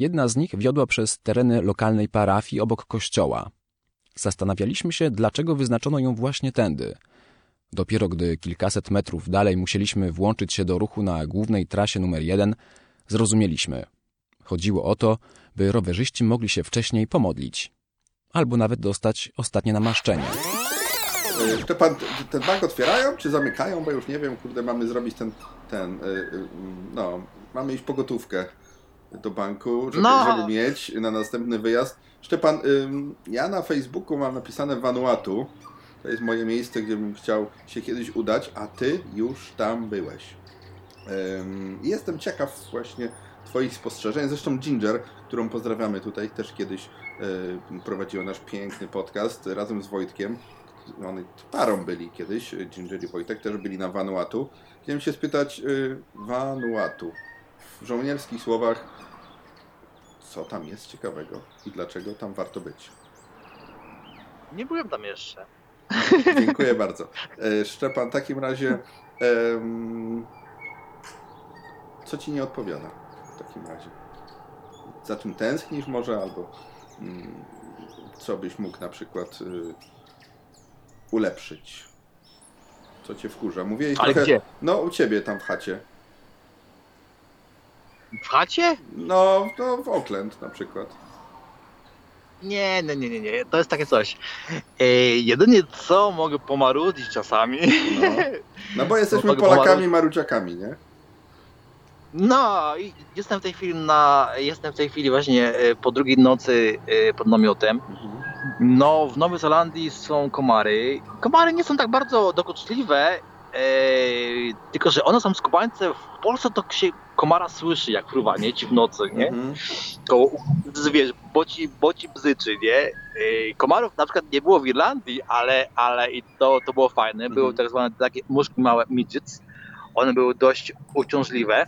[0.01, 3.49] Jedna z nich wiodła przez tereny lokalnej parafii obok kościoła.
[4.15, 6.95] Zastanawialiśmy się, dlaczego wyznaczono ją właśnie tędy.
[7.73, 12.55] Dopiero gdy kilkaset metrów dalej musieliśmy włączyć się do ruchu na głównej trasie numer jeden,
[13.07, 13.85] zrozumieliśmy.
[14.43, 15.17] Chodziło o to,
[15.55, 17.71] by rowerzyści mogli się wcześniej pomodlić.
[18.33, 20.25] Albo nawet dostać ostatnie namaszczenie.
[21.41, 23.83] Y, Szczepan, t- ten bank otwierają, czy zamykają?
[23.83, 25.31] Bo już nie wiem, kurde, mamy zrobić ten,
[25.71, 26.47] ten, y, y,
[26.93, 27.21] no,
[27.53, 28.45] mamy iść po gotówkę
[29.12, 30.26] do banku, żeby, No.
[30.26, 32.00] żeby mieć na następny wyjazd.
[32.21, 32.60] Szczepan,
[33.28, 35.45] ja na Facebooku mam napisane Vanuatu.
[36.04, 40.24] To jest moje miejsce, gdzie bym chciał się kiedyś udać, a ty już tam byłeś.
[41.84, 43.10] Jestem ciekaw właśnie
[43.45, 44.28] Twoich spostrzeżeń.
[44.30, 46.89] Zresztą Ginger, którą pozdrawiamy tutaj, też kiedyś
[47.86, 50.38] prowadziła nasz piękny podcast razem z Wojtkiem.
[51.06, 54.50] Oni parą byli kiedyś, Ginger i Wojtek, też byli na Vanuatu.
[54.84, 57.12] Chciałem się spytać, y, Vanuatu,
[57.82, 58.86] w żołnierskich słowach,
[60.20, 62.91] co tam jest ciekawego i dlaczego tam warto być?
[64.54, 65.46] Nie byłem tam jeszcze.
[66.39, 67.08] Dziękuję bardzo.
[67.62, 68.78] E, Szczepan, w takim razie,
[69.20, 70.26] em,
[72.06, 72.89] co ci nie odpowiada
[73.36, 73.89] w takim razie?
[75.04, 76.52] Za czym tęsknisz może, albo
[77.00, 77.46] mm,
[78.17, 79.74] co byś mógł na przykład y,
[81.12, 81.86] ulepszyć?
[83.04, 83.63] Co cię wkurza?
[83.63, 84.26] Mówiłeś Ale trochę...
[84.26, 84.41] gdzie?
[84.62, 85.80] No, u ciebie tam w chacie.
[88.24, 88.78] W chacie?
[88.95, 90.88] No, no w Oakland na przykład.
[92.43, 93.45] Nie, nie, nie, nie, nie.
[93.45, 94.17] To jest takie coś.
[94.80, 94.86] E,
[95.17, 97.60] jedynie co mogę pomarudzić czasami.
[98.02, 98.08] No,
[98.76, 100.76] no bo jesteśmy Polakami, marudziakami, nie?
[102.13, 102.74] No,
[103.15, 104.30] jestem w tej chwili na.
[104.38, 107.82] Jestem w tej chwili właśnie e, po drugiej nocy e, pod namiotem.
[108.60, 111.02] No, w Nowej Zelandii są komary.
[111.19, 113.19] Komary nie są tak bardzo dokuczliwe,
[114.71, 115.93] tylko że one są skubańce.
[115.93, 118.53] W Polsce to się komara słyszy, jak fruwa, nie?
[118.53, 119.33] Ci w nocy, nie?
[120.07, 120.29] To
[120.91, 122.91] wiesz, boci, boci bzyczy, nie?
[123.57, 127.29] Komarów na przykład nie było w Irlandii, ale, ale i to, to było fajne.
[127.29, 129.41] Były tak zwane takie muszki małe midgets.
[129.95, 131.65] One były dość uciążliwe.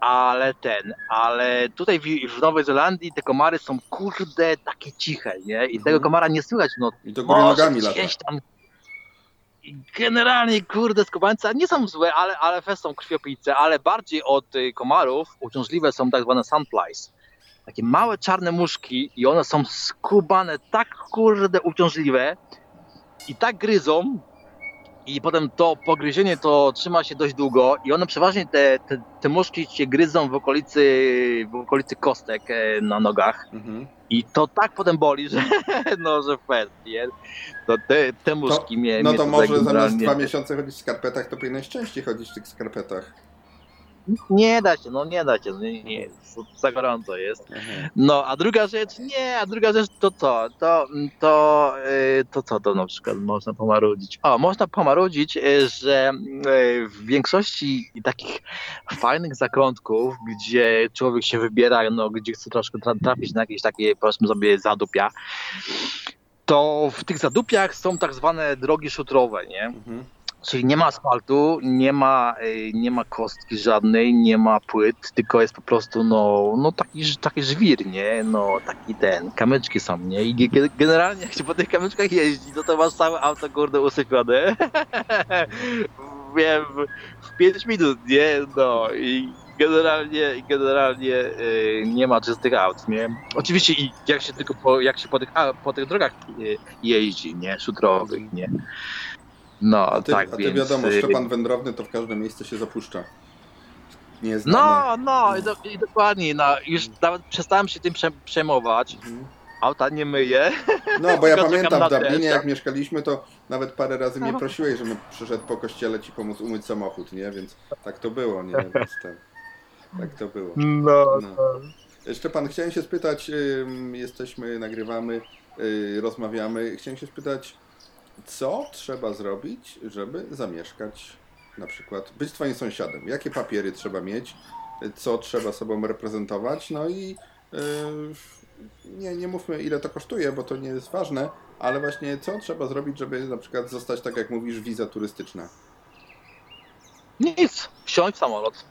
[0.00, 2.04] Ale ten, ale tutaj w,
[2.36, 5.66] w Nowej Zelandii te komary są kurde takie ciche, nie?
[5.66, 6.96] I tego komara nie słychać w nocy.
[7.04, 8.00] I do góry nogami lata.
[8.26, 8.40] tam
[9.96, 15.28] Generalnie, kurde, skubańce nie są złe, ale, ale są krwiopijce, ale bardziej od y, komarów
[15.40, 17.12] uciążliwe są tak zwane sandflies.
[17.66, 22.36] Takie małe czarne muszki i one są skubane tak kurde uciążliwe
[23.28, 24.20] i tak gryzą
[25.06, 29.28] i potem to pogryzienie to trzyma się dość długo i one przeważnie te, te, te
[29.28, 33.46] muszki się gryzą w okolicy, w okolicy kostek e, na nogach.
[34.10, 35.42] I to tak potem boli, że
[35.98, 37.06] no, że fest, nie?
[37.66, 40.74] To te, te muszki mnie No mnie to tutaj może zamiast generalnie- dwa miesiące chodzić
[40.74, 43.12] w skarpetach, to powinieneś częściej chodzić w tych skarpetach.
[44.30, 46.08] Nie da się, no nie da się, no nie, nie,
[46.56, 47.48] za gorąco jest.
[47.96, 50.48] No, a druga rzecz, nie, a druga rzecz to co?
[50.58, 50.86] To,
[51.20, 51.74] to,
[52.20, 54.18] y, to co to na przykład można pomarudzić?
[54.22, 56.12] O, można pomarudzić, y, że
[56.46, 58.42] y, w większości takich
[58.92, 63.96] fajnych zakątków, gdzie człowiek się wybiera, no, gdzie chce troszkę tra- trafić na jakieś takie,
[63.96, 65.08] powiedzmy sobie, zadupia,
[66.44, 69.72] to w tych zadupiach są tak zwane drogi szutrowe, nie?
[70.46, 75.40] Czyli nie ma asfaltu, nie ma, y, nie ma kostki żadnej, nie ma płyt, tylko
[75.40, 78.22] jest po prostu no, no taki, taki żwir, nie?
[78.24, 80.22] No taki ten, kamyczki są, nie?
[80.24, 83.80] I ge- generalnie jak się po tych kamyczkach jeździ, no to masz całe auto kurde
[83.80, 84.56] usypione.
[86.36, 86.64] Wiem,
[87.20, 88.40] w 5 minut, nie?
[88.56, 93.08] No i generalnie, generalnie y, nie ma czystych aut, nie?
[93.34, 96.58] Oczywiście i jak się tylko po, jak się po tych, a, po tych drogach y,
[96.82, 97.56] jeździ, nie?
[97.60, 98.48] Szutrowych, nie?
[99.62, 100.56] No, A ty, tak, a ty więc...
[100.56, 103.04] wiadomo, y, Szczepan Wędrowny to w każde miejsce się zapuszcza.
[104.22, 108.10] Nie jest No, no, i, do, i dokładnie, no, już nawet przestałem się tym prze,
[108.24, 108.98] przejmować.
[109.62, 110.52] Auta nie myję.
[111.00, 113.96] No, bo ja Tylko czekam pamiętam na w Dublinie, deszcz, jak mieszkaliśmy, to nawet parę
[113.98, 114.38] razy mnie No.
[114.38, 117.30] prosiłeś, żebym przyszedł po kościele ci pomóc umyć samochód, nie?
[117.30, 118.52] Więc tak to było, nie?
[118.74, 119.16] Więc ten,
[119.98, 120.52] tak to było.
[120.56, 121.18] No,
[122.14, 125.20] Szczepan, chciałem się spytać, ym, jesteśmy, nagrywamy,
[125.60, 126.76] y, rozmawiamy.
[126.76, 127.56] Chciałem się spytać,
[128.26, 131.16] co trzeba zrobić, żeby zamieszkać,
[131.58, 133.08] na przykład, być twoim sąsiadem?
[133.08, 134.34] Jakie papiery trzeba mieć?
[134.96, 136.70] Co trzeba sobą reprezentować?
[136.70, 137.16] No i
[137.54, 137.58] y,
[138.84, 141.28] nie, nie mówmy ile to kosztuje, bo to nie jest ważne,
[141.58, 145.48] ale właśnie co trzeba zrobić, żeby na przykład zostać, tak jak mówisz, wiza turystyczna?
[147.20, 148.64] Nic, wsiąść w samolot,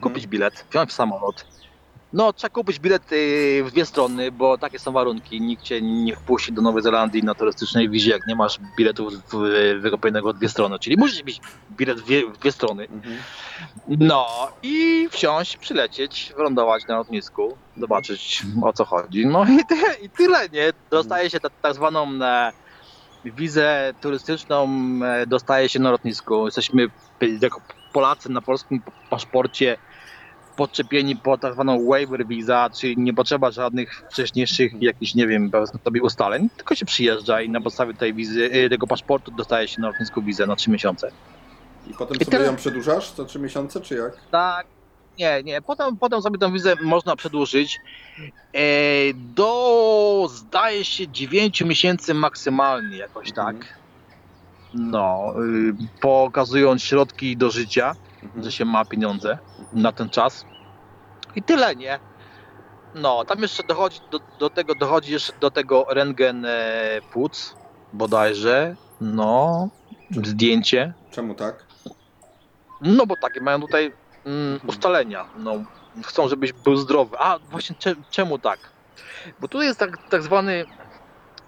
[0.00, 1.46] kupić bilet, wsiąść w samolot.
[2.12, 5.40] No, trzeba kupić bilet y, w dwie strony, bo takie są warunki.
[5.40, 9.80] Nikt cię nie wpuści do Nowej Zelandii na turystycznej wizie, jak nie masz biletu w-
[9.80, 10.78] wykupionego w dwie strony.
[10.78, 11.40] Czyli musisz mieć
[11.70, 12.88] bilet w dwie, w dwie strony.
[13.88, 14.26] No
[14.62, 19.26] i wsiąść, przylecieć, wylądować na lotnisku, zobaczyć o co chodzi.
[19.26, 20.72] No i, ty, i tyle, nie?
[20.90, 22.52] Dostaje się ta, tak zwaną e,
[23.24, 24.68] wizę turystyczną,
[25.04, 26.44] e, dostaje się na lotnisku.
[26.46, 26.86] Jesteśmy
[27.42, 27.60] jako
[27.92, 29.76] Polacy na polskim paszporcie
[30.58, 35.50] podczepieni po tak zwaną waiver visa, czyli nie potrzeba żadnych wcześniejszych jakichś, nie wiem,
[35.84, 39.80] sobie ustaleń, tylko się przyjeżdża i na podstawie tej wizy, y, tego paszportu dostaje się
[39.80, 41.10] na lotnisku wizę na 3 miesiące.
[41.86, 42.50] I potem I sobie tyle.
[42.50, 44.12] ją przedłużasz co trzy miesiące, czy jak?
[44.30, 44.66] Tak.
[45.18, 45.62] Nie, nie.
[45.62, 47.80] Potem, potem sobie tę wizę można przedłużyć
[48.52, 48.62] e,
[49.14, 53.56] do, zdaje się, 9 miesięcy maksymalnie, jakoś tak.
[54.74, 57.94] No, y, pokazując środki do życia,
[58.36, 59.38] że się ma pieniądze
[59.72, 60.44] na ten czas.
[61.36, 61.98] I tyle, nie?
[62.94, 67.56] No, tam jeszcze dochodzi do, do tego, dochodzi jeszcze do tego rentgen e, płuc,
[67.92, 68.76] bodajże.
[69.00, 69.68] No,
[70.10, 70.92] zdjęcie.
[71.10, 71.66] Czemu tak?
[72.80, 73.92] No bo takie mają tutaj
[74.26, 75.24] mm, ustalenia.
[75.38, 75.54] No,
[76.04, 77.16] chcą, żebyś był zdrowy.
[77.18, 78.58] A właśnie cze, czemu tak?
[79.40, 80.64] Bo tu jest tak, tak zwany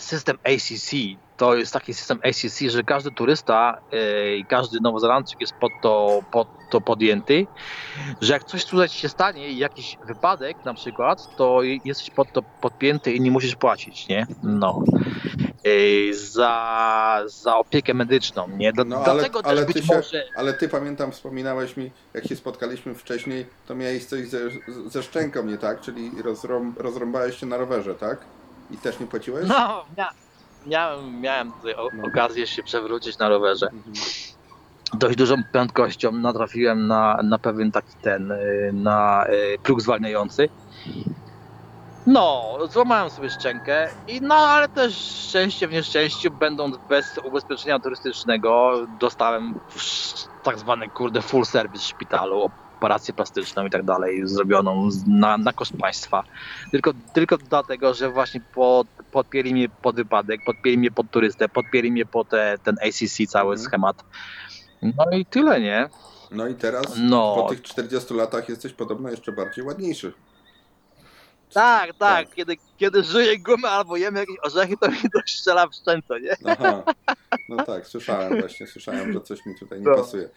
[0.01, 0.91] system ACC.
[1.37, 6.23] To jest taki system ACC, że każdy turysta e, i każdy Nowozelandczyk jest pod to,
[6.33, 7.47] pod to podjęty,
[8.21, 13.13] że jak coś tutaj się stanie, jakiś wypadek na przykład, to jesteś pod to podpięty
[13.13, 14.27] i nie musisz płacić, nie?
[14.43, 14.83] No.
[15.65, 18.73] E, za, za opiekę medyczną, nie?
[18.73, 20.25] Do, No ale, dlatego ale, też ty się, może...
[20.37, 24.39] ale ty pamiętam, wspominałeś mi, jak się spotkaliśmy wcześniej, to miałeś coś ze,
[24.87, 25.81] ze szczęką, nie tak?
[25.81, 28.19] Czyli rozrąb, rozrąbałeś się na rowerze, tak?
[28.71, 29.49] I też nie płaciłeś?
[29.49, 30.09] No, mia,
[30.67, 33.69] miałem, miałem tutaj o, okazję się przewrócić na rowerze.
[34.95, 40.49] Dość dużą prędkością natrafiłem na, na pewien taki ten, y, na y, próg zwalniający.
[42.07, 48.85] No, złamałem sobie szczękę, i no ale też szczęście w nieszczęściu, będąc bez ubezpieczenia turystycznego,
[48.89, 52.47] dostałem w- tak zwany kurde full service w szpitalu,
[52.81, 56.25] operację plastyczną i tak dalej, zrobioną na, na koszt państwa.
[56.71, 61.93] Tylko, tylko dlatego, że właśnie pod, podpięli mnie pod wypadek, podpięli mnie pod turystę, podpięli
[61.93, 64.05] mnie pod te, ten ACC cały schemat.
[64.83, 65.88] No i tyle, nie?
[66.31, 67.35] No i teraz No.
[67.37, 70.12] po tych 40 latach jesteś podobno jeszcze bardziej ładniejszy.
[71.55, 75.75] Tak, tak, kiedy, kiedy żyję gumę albo jem jakieś orzechy, to mi to strzela w
[75.75, 76.37] szczęce, nie?
[76.47, 76.83] Aha.
[77.49, 80.29] No tak, słyszałem właśnie, słyszałem, że coś mi tutaj nie No, pasuje.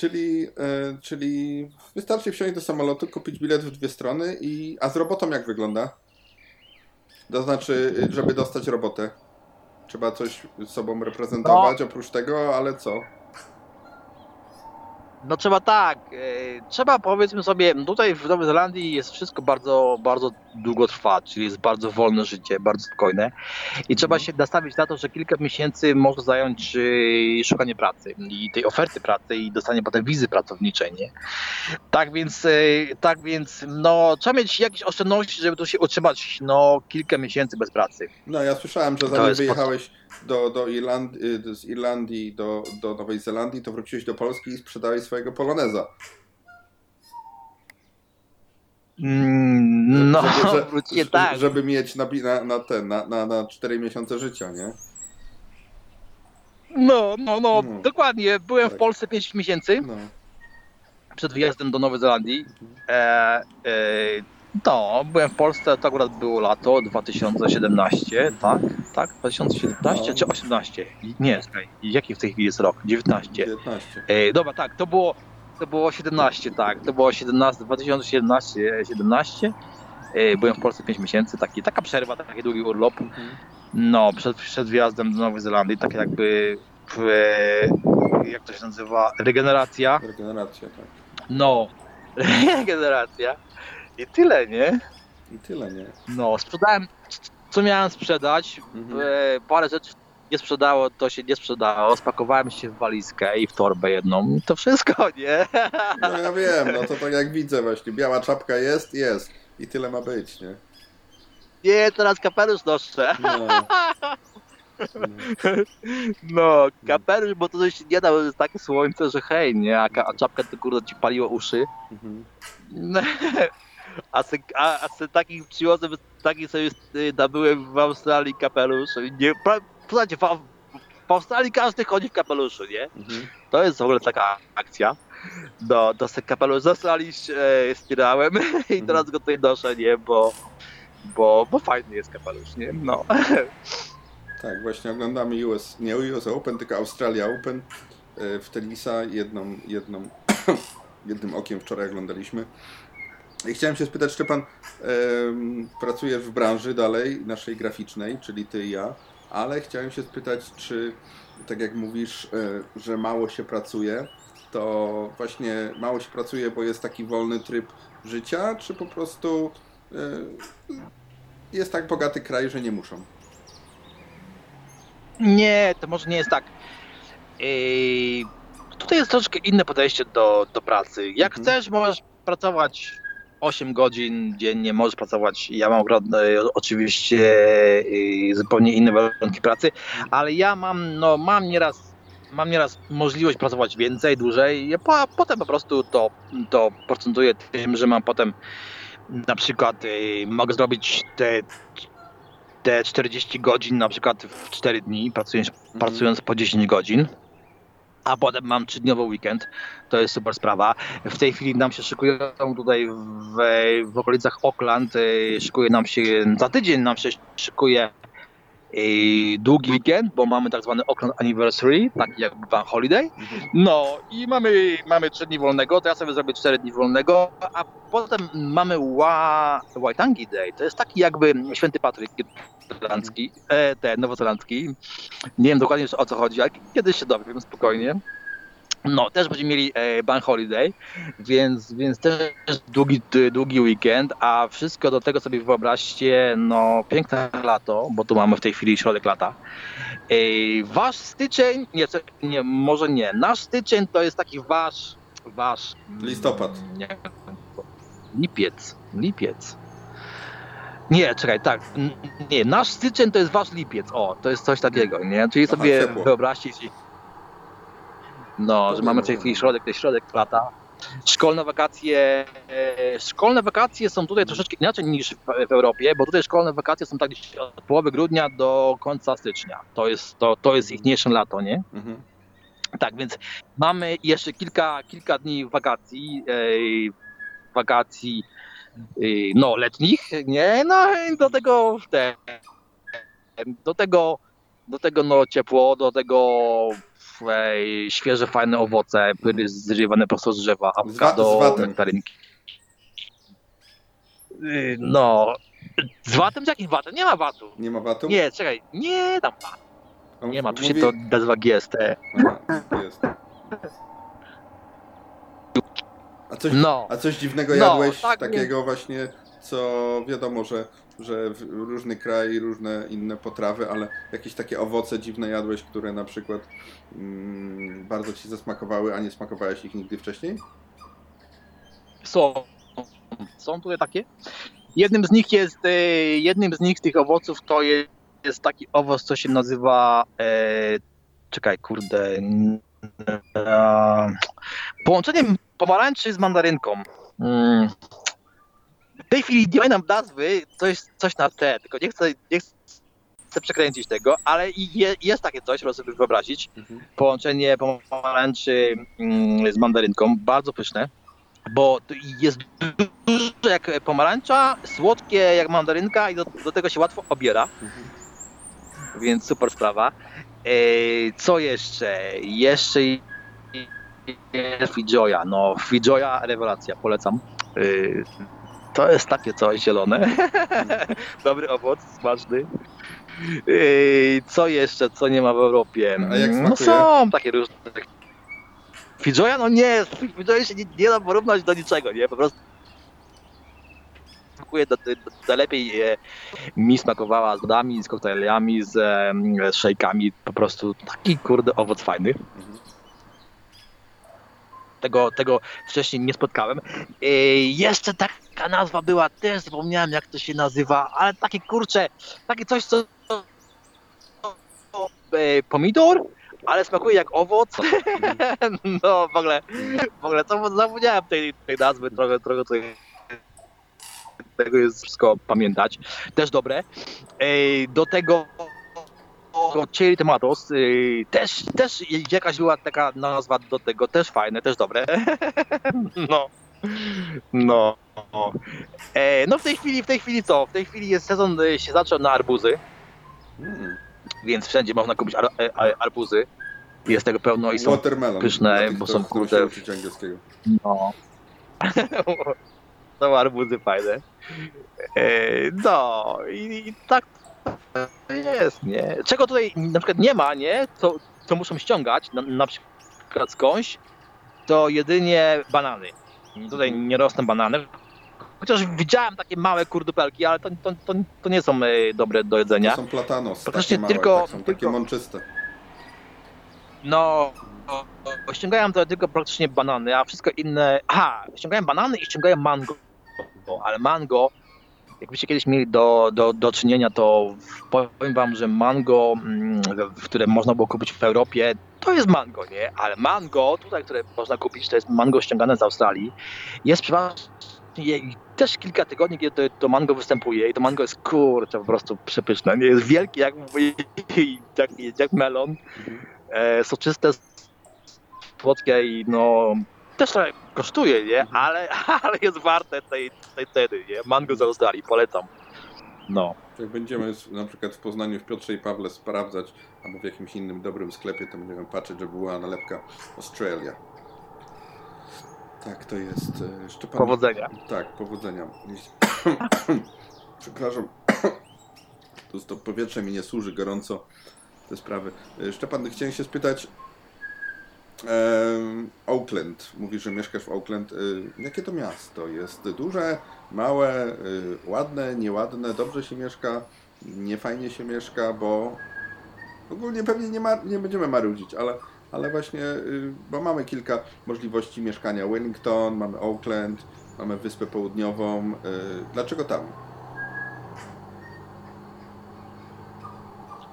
[0.00, 4.78] Czyli, e, czyli wystarczy wsiąść do samolotu, kupić bilet w dwie strony i...
[4.80, 5.96] A z robotą jak wygląda?
[7.32, 9.10] To znaczy, żeby dostać robotę.
[9.88, 12.94] Trzeba coś z sobą reprezentować oprócz tego, ale co?
[15.24, 16.16] No trzeba tak, e,
[16.68, 21.58] trzeba powiedzmy sobie, tutaj w Nowej Zelandii jest wszystko bardzo, bardzo długo trwa, czyli jest
[21.58, 23.30] bardzo wolne życie, bardzo spokojne
[23.88, 28.50] i trzeba się nastawić na to, że kilka miesięcy może zająć e, szukanie pracy i
[28.50, 31.10] tej oferty pracy i dostanie potem wizy pracowniczej, nie?
[31.90, 32.50] Tak więc, e,
[33.00, 37.70] tak więc, no trzeba mieć jakieś oszczędności, żeby tu się utrzymać, no kilka miesięcy bez
[37.70, 38.08] pracy.
[38.26, 39.90] No ja słyszałem, że zanim wyjechałeś
[40.26, 41.20] do, do Irlandii,
[41.50, 45.86] y, z Irlandii do, do Nowej Zelandii, to wróciłeś do Polski i sprzedałeś swojego poloneza.
[49.02, 51.38] Mm, no, żeby, wróciłem że- tak.
[51.38, 54.72] żeby mieć na, na, na, ten, na, na, na 4 miesiące życia, nie?
[56.76, 58.40] No, no, no, dokładnie.
[58.40, 59.94] Byłem w Polsce 5 miesięcy No.
[61.16, 62.44] przed wyjazdem do Nowej Zelandii.
[62.88, 63.42] E, e,
[64.66, 68.60] no, byłem w Polsce, to akurat było lato 2017, tak?
[68.94, 69.10] Tak?
[69.18, 70.14] 2017 No.
[70.16, 70.86] czy 18?
[71.20, 72.76] Nie, słuchaj, jaki w tej chwili jest rok?
[72.84, 73.32] 19.
[73.32, 74.02] 19.
[74.08, 75.14] E, dobra, tak, to było,
[75.60, 79.52] to było 17, tak, to było 17, 2017, 17.
[80.14, 82.94] E, byłem w Polsce 5 miesięcy, taki, taka przerwa, taki długi urlop.
[83.74, 86.58] No, przed, przed wjazdem do Nowej Zelandii, tak jakby,
[86.98, 90.00] e, jak to się nazywa, regeneracja.
[90.02, 90.86] Regeneracja, tak.
[91.30, 91.68] No,
[92.58, 93.36] regeneracja.
[94.02, 94.78] I tyle, nie?
[95.32, 95.86] I tyle, nie?
[96.08, 96.88] No, sprzedałem,
[97.50, 98.60] co miałem sprzedać.
[99.36, 99.92] E, parę rzeczy
[100.32, 101.96] nie sprzedało, to się nie sprzedało.
[101.96, 104.36] Spakowałem się w walizkę i w torbę jedną.
[104.36, 105.46] I to wszystko, nie?
[106.00, 109.30] No ja wiem, no to tak jak widzę właśnie, biała czapka jest, jest.
[109.58, 110.54] I tyle ma być, nie?
[111.64, 113.16] Nie, teraz kapelusz noszę.
[113.22, 113.48] No.
[116.22, 119.80] No, kapelusz, bo to się nie da, bo jest takie słońce, że hej, nie?
[119.80, 121.64] A, ka- a czapka to kurde ci paliło uszy.
[122.72, 123.00] No,
[124.12, 128.90] A se, a, a se takich przywiozłem, taki sobie y, nabyłem w Australii kapelusz.
[129.20, 130.20] Nie, pra- słuchajcie, w,
[131.08, 132.88] w Australii każdy chodzi w kapeluszu, nie?
[133.50, 134.96] To jest w ogóle taka akcja.
[135.68, 137.10] No, to se kapelusz z Australii
[137.70, 138.32] e, spierałem
[138.70, 139.98] i teraz go tutaj noszę, nie?
[139.98, 140.32] Bo,
[141.16, 142.72] bo, bo fajny jest kapelusz, nie?
[142.72, 143.04] No.
[144.42, 147.62] Tak, właśnie oglądamy US, nie US Open, tylko Australia Open
[148.16, 150.08] e, w tenisa jedną, jedną,
[151.06, 152.44] jednym okiem wczoraj oglądaliśmy.
[153.48, 154.42] I chciałem się spytać, Szczepan,
[155.80, 158.94] pracujesz w branży dalej, naszej graficznej, czyli ty i ja,
[159.30, 160.92] ale chciałem się spytać, czy
[161.46, 164.06] tak jak mówisz, e, że mało się pracuje,
[164.50, 167.66] to właśnie mało się pracuje, bo jest taki wolny tryb
[168.04, 169.50] życia, czy po prostu
[169.92, 169.96] y,
[171.52, 173.04] jest tak bogaty kraj, że nie muszą?
[175.20, 176.44] Nie, to może nie jest tak.
[177.40, 178.26] Ej,
[178.78, 181.10] tutaj jest troszkę inne podejście do, do pracy.
[181.10, 182.92] Jak chcesz, możesz pracować
[183.40, 185.50] 8 godzin dziennie, możesz pracować.
[185.50, 185.84] Ja mam
[186.54, 187.18] oczywiście
[188.30, 189.70] e, zupełnie inne warunki pracy,
[190.10, 191.90] ale ja mam, no, mam nieraz.
[192.32, 196.10] Mam nieraz możliwość pracować więcej, dłużej, a potem po prostu to,
[196.50, 198.32] to procentuję tym, że mam potem
[199.28, 201.42] na przykład e, mogę zrobić te
[202.62, 207.08] te 40 godzin na przykład w 4 dni, pracując, pracując po 10 godzin,
[208.10, 209.48] a potem mam 3-dniowy weekend.
[209.88, 210.74] To jest super sprawa.
[211.04, 212.18] W tej chwili nam się szykują
[212.56, 213.36] tutaj w,
[213.92, 216.02] w okolicach Auckland, e, szykuje nam się,
[216.38, 217.90] za tydzień nam się szykuje
[219.38, 223.08] długi weekend, bo mamy tak zwany Auckland Anniversary, taki jak Van Holiday.
[223.54, 227.64] No i mamy, mamy 3 dni wolnego, to ja sobie zrobię 4 dni wolnego, a
[227.90, 230.52] potem mamy Wa, Waitangi Day.
[230.52, 232.10] To jest taki jakby święty Patryk
[232.82, 234.68] irlandzki, e, ten nowozelandzki.
[235.38, 237.94] Nie wiem dokładnie o co chodzi, ale kiedyś się dowiem spokojnie.
[238.84, 240.72] No, też będziemy mieli e, Bank Holiday,
[241.18, 242.32] więc, więc też
[242.68, 243.00] długi,
[243.32, 248.40] długi weekend, a wszystko do tego sobie wyobraźcie, no piękne lato, bo tu mamy w
[248.40, 249.34] tej chwili środek lata.
[250.08, 250.14] E,
[250.64, 251.86] wasz styczeń, nie,
[252.22, 254.94] nie, może nie, nasz styczeń to jest taki wasz,
[255.26, 255.74] wasz...
[256.02, 256.50] Listopad.
[256.76, 256.88] Nie,
[258.18, 259.56] lipiec, lipiec.
[260.90, 261.60] Nie, czekaj, tak.
[262.30, 263.86] Nie, nasz styczeń to jest wasz lipiec.
[263.92, 265.28] O, to jest coś takiego, nie?
[265.32, 266.04] Czyli Aha, sobie ciepło.
[266.04, 266.68] wyobraźcie się.
[268.40, 270.48] No, że mamy chwili środek, to jest środek lata.
[271.04, 272.24] Szkolne wakacje.
[272.48, 276.86] e, Szkolne wakacje są tutaj troszeczkę inaczej niż w, w Europie, bo tutaj szkolne wakacje
[276.86, 279.60] są tak od połowy grudnia do końca stycznia.
[279.74, 281.62] To jest, to, to jest ichniejsze lato, nie?
[281.74, 282.02] Mhm.
[282.78, 283.18] Tak, więc
[283.58, 288.22] mamy jeszcze kilka, kilka dni wakacji, e, wakacji
[288.96, 289.00] e,
[289.34, 290.64] no, letnich, nie?
[290.66, 292.16] No i do tego te,
[293.64, 294.18] do tego,
[294.68, 296.38] do tego no, ciepło, do tego
[297.88, 301.66] świeże, fajne owoce, pyry zrywane prosto z drzewa, awokado, z watem.
[301.66, 302.12] nektarynki.
[304.42, 305.34] Y, No,
[306.02, 306.44] z watem?
[306.44, 306.94] Z jakim watem?
[306.94, 307.50] Nie ma watu.
[307.58, 308.08] Nie ma watu?
[308.08, 310.26] Nie, czekaj, nie tam watu.
[310.32, 311.74] Nie ma, tu się mówi- to nazywa GST.
[312.84, 313.00] Jest.
[316.30, 316.86] A coś, No.
[316.90, 319.08] a coś dziwnego No, jadłeś tak, takiego właśnie,
[319.42, 319.56] co
[320.08, 320.64] wiadomo, że,
[321.00, 326.04] że w różny kraj, różne inne potrawy, ale jakieś takie owoce dziwne jadłeś, które na
[326.04, 326.48] przykład
[326.96, 330.36] mm, bardzo ci zasmakowały, a nie smakowałeś ich nigdy wcześniej?
[332.04, 332.34] Są.
[333.38, 334.04] Są tutaj takie.
[334.76, 335.70] Jednym z nich jest, e,
[336.18, 337.90] jednym z nich tych owoców to jest,
[338.24, 340.24] jest taki owoc, co się nazywa, e,
[341.30, 342.16] czekaj, kurde,
[343.36, 344.12] e,
[344.84, 346.82] połączeniem pomarańczy z mandarynką.
[347.20, 347.68] Mm.
[349.10, 352.40] W tej chwili nie mam nazwy, coś, coś na T, tylko nie chcę, nie
[353.28, 356.50] chcę przekręcić tego, ale je, jest takie coś, proszę sobie wyobrazić.
[356.96, 357.56] Połączenie
[357.90, 360.88] pomarańczy mm, z mandarynką, bardzo pyszne
[361.50, 362.38] bo to jest
[363.06, 367.48] duże jak pomarańcza, słodkie jak mandarynka i do, do tego się łatwo obiera.
[369.00, 369.92] Więc super sprawa.
[370.44, 370.52] E,
[371.16, 372.00] co jeszcze?
[372.20, 372.80] Jeszcze
[374.32, 375.24] jest Fijoya.
[375.26, 377.20] No, Fijoya rewelacja, polecam.
[378.72, 380.16] To jest takie coś zielone.
[381.24, 382.46] Dobry owoc, smaczny.
[383.48, 383.52] E,
[384.26, 385.98] co jeszcze, co nie ma w Europie?
[386.10, 386.66] A jak no smakuje?
[386.66, 387.54] są takie różne
[389.02, 389.84] Fijoya, no nie,
[390.16, 392.08] Fijoya się nie, nie da porównać do niczego, nie?
[392.08, 392.38] Po prostu
[394.40, 395.96] smakuje do, do, do lepiej e,
[396.56, 401.82] mi smakowała z wodami, z koktajlami, z, e, z szejkami, po prostu taki kurde owoc
[401.82, 402.14] fajny.
[404.80, 406.60] Tego, tego wcześniej nie spotkałem.
[407.02, 411.88] E, jeszcze taka nazwa była, też zapomniałem jak to się nazywa, ale takie kurcze,
[412.26, 412.84] takie coś co
[415.12, 416.06] e, pomidor,
[416.46, 417.50] ale smakuje jak owoc.
[418.82, 419.42] No w ogóle,
[420.00, 422.76] w ogóle co, zapomniałem tej, tej nazwy, trochę, trochę tutaj
[424.44, 425.78] tego jest wszystko pamiętać.
[426.14, 426.64] Też dobre.
[427.20, 428.26] Ej, Do tego
[429.78, 434.86] Cherry Tomatoes ej, też, też jakaś była taka nazwa do tego, też fajne, też dobre.
[436.08, 436.28] No.
[437.32, 437.76] No.
[438.94, 440.46] E, no w tej chwili, w tej chwili co?
[440.46, 442.58] W tej chwili jest sezon e, się zaczął na arbuzy.
[444.24, 446.26] Więc wszędzie można kupić ar, e, ar, arbuzy.
[446.88, 448.22] Jest tego pełno i są Watermelon.
[448.22, 449.48] pyszne, tych, bo są kurde
[450.64, 450.92] no.
[453.00, 454.00] Są arbuzy fajne.
[454.96, 457.04] E, No i, i tak
[458.40, 458.96] jest, nie?
[459.06, 460.68] Czego tutaj na przykład nie ma, nie?
[460.74, 460.94] Co,
[461.26, 463.78] co muszą ściągać, na, na przykład skądś,
[464.46, 465.88] to jedynie banany.
[466.50, 467.66] Tutaj nie rosną banany.
[468.40, 472.38] Chociaż widziałem takie małe kurdupelki, ale to, to, to, to nie są e, dobre do
[472.38, 472.70] jedzenia.
[472.70, 475.20] To są platanos, Praktycznie takie małe, tylko- tak, są takie mączyste.
[476.84, 477.32] No,
[478.32, 480.80] ściągałem to tylko praktycznie banany, a wszystko inne.
[480.88, 482.74] Aha, ściągałem banany i ściągałem mango.
[483.64, 484.30] Ale mango,
[485.00, 487.34] jakbyście kiedyś mieli do, do, do czynienia, to
[487.70, 489.62] powiem wam, że mango, mm,
[490.04, 492.72] które można było kupić w Europie, to jest mango, nie?
[492.76, 496.12] Ale mango, tutaj, które można kupić, to jest mango ściągane z Australii.
[496.64, 497.30] Jest przeważnie
[498.36, 501.96] też kilka tygodni, kiedy to, to mango występuje i to mango jest kurczę po prostu
[502.04, 502.56] przepyszne.
[502.56, 503.34] Nie jest wielkie jak,
[504.58, 505.56] jak, jak melon,
[506.30, 507.10] e, soczyste,
[508.40, 509.54] słodkie i no
[510.00, 511.26] też trochę kosztuje, nie?
[511.32, 511.68] Ale,
[512.02, 514.00] ale jest warte tej, tej ceny, nie?
[514.06, 515.22] Mango z Australii, polecam.
[516.08, 516.34] No.
[516.58, 520.62] Jak będziemy na przykład w Poznaniu w Piotrze i Pawle sprawdzać, albo w jakimś innym
[520.62, 522.82] dobrym sklepie, to będziemy patrzeć, żeby była nalepka
[523.16, 523.72] Australia.
[525.64, 526.42] Tak, to jest.
[526.66, 526.98] e, Szczepan...
[526.98, 527.50] Powodzenia.
[527.68, 528.46] Tak, powodzenia.
[530.40, 530.88] Przepraszam.
[532.32, 534.06] To, to powietrze mi nie służy gorąco
[534.68, 535.12] te sprawy.
[535.48, 536.66] E, Szczepan, chciałem się spytać.
[539.06, 539.72] Oakland.
[539.78, 540.92] Mówisz, że mieszkasz w Oakland.
[540.92, 542.28] Y, Jakie to miasto?
[542.28, 543.18] Jest duże,
[543.52, 546.60] małe, y, ładne, nieładne, dobrze się mieszka,
[547.02, 548.76] niefajnie się mieszka, bo
[549.70, 551.74] ogólnie pewnie nie, ma, nie będziemy marudzić, ale,
[552.12, 555.26] ale właśnie, y, bo mamy kilka możliwości mieszkania.
[555.26, 556.82] Wellington, mamy Oakland,
[557.18, 558.52] mamy Wyspę Południową.
[559.12, 559.60] Dlaczego tam?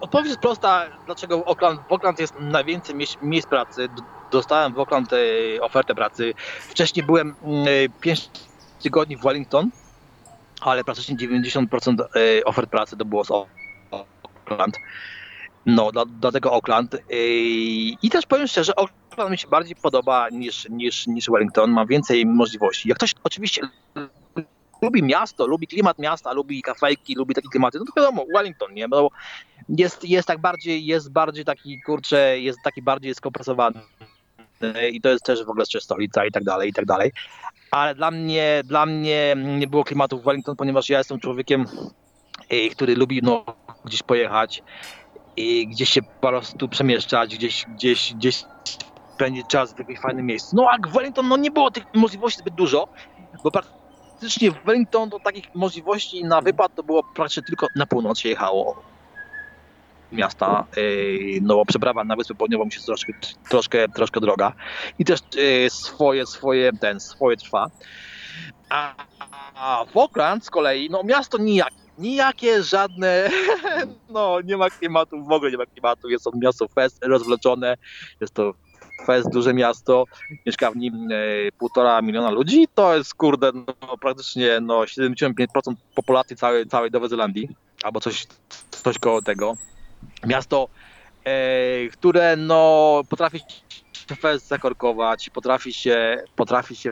[0.02, 3.90] Odpowiedź jest prosta, dlaczego Oakland, w Oakland jest najwięcej miejsc pracy.
[4.32, 5.18] Dostałem w Oakland e,
[5.62, 6.34] ofertę pracy.
[6.60, 7.36] Wcześniej byłem
[8.02, 8.30] 5
[8.82, 9.70] tygodni w Wellington,
[10.62, 14.80] ale praktycznie 90% e, ofert pracy to było z Oakland.
[15.66, 16.96] No, dla, dlatego Oakland.
[16.96, 17.00] E,
[18.02, 21.72] I też powiem szczerze, Oakland mi się bardziej podoba niż, niż, niż Wellington.
[21.72, 22.90] Mam więcej możliwości.
[22.90, 23.62] Jak ktoś oczywiście
[24.82, 28.90] lubi miasto, lubi klimat miasta, lubi kafejki, lubi takie klimaty, no to wiadomo, Wellington, nie?
[28.90, 29.10] Bo
[29.70, 33.80] jest, jest tak bardziej, jest bardziej taki, kurczę, jest taki bardziej skompresowany
[34.92, 37.12] i to jest też w ogóle jeszcze stolica i tak dalej, i tak dalej.
[37.72, 41.66] Ale dla mnie, dla mnie nie było klimatu w Wellington, ponieważ ja jestem człowiekiem,
[42.54, 43.46] y, który lubi no,
[43.86, 44.64] gdzieś pojechać
[45.38, 48.44] i gdzieś się po prostu przemieszczać, gdzieś, gdzieś, gdzieś
[49.14, 50.56] spędzić czas w jakimś fajnym miejscu.
[50.56, 52.88] No a w Wellington no, nie było tych możliwości zbyt dużo,
[53.44, 58.20] bo praktycznie w Wellington to takich możliwości na wypad to było praktycznie tylko na północ
[58.20, 58.84] się jechało
[60.12, 63.14] miasta, yy, no bo przeprawa na Wyspę Południową jest troszkę,
[63.50, 64.54] troszkę, troszkę droga.
[65.00, 67.70] I też yy, swoje, swoje, ten, swoje trwa.
[68.70, 68.96] A,
[69.56, 73.30] a w Oakland z kolei, no miasto nijakie, nijakie, żadne,
[74.14, 77.78] no nie ma klimatu, w ogóle nie ma klimatu, jest to miasto fest rozwleczone,
[78.22, 78.54] jest to
[79.06, 80.06] fest, duże miasto,
[80.46, 81.16] mieszka w nim e,
[81.58, 83.52] półtora miliona ludzi, to jest kurde,
[83.82, 85.46] no, praktycznie no, 75%
[85.96, 87.50] populacji całej, całej Nowej Zelandii,
[87.84, 88.28] albo coś,
[88.72, 89.54] coś koło tego.
[90.28, 90.70] Miasto,
[91.26, 96.92] e, które no, potrafi się fest zakorkować, potrafi się, potrafi się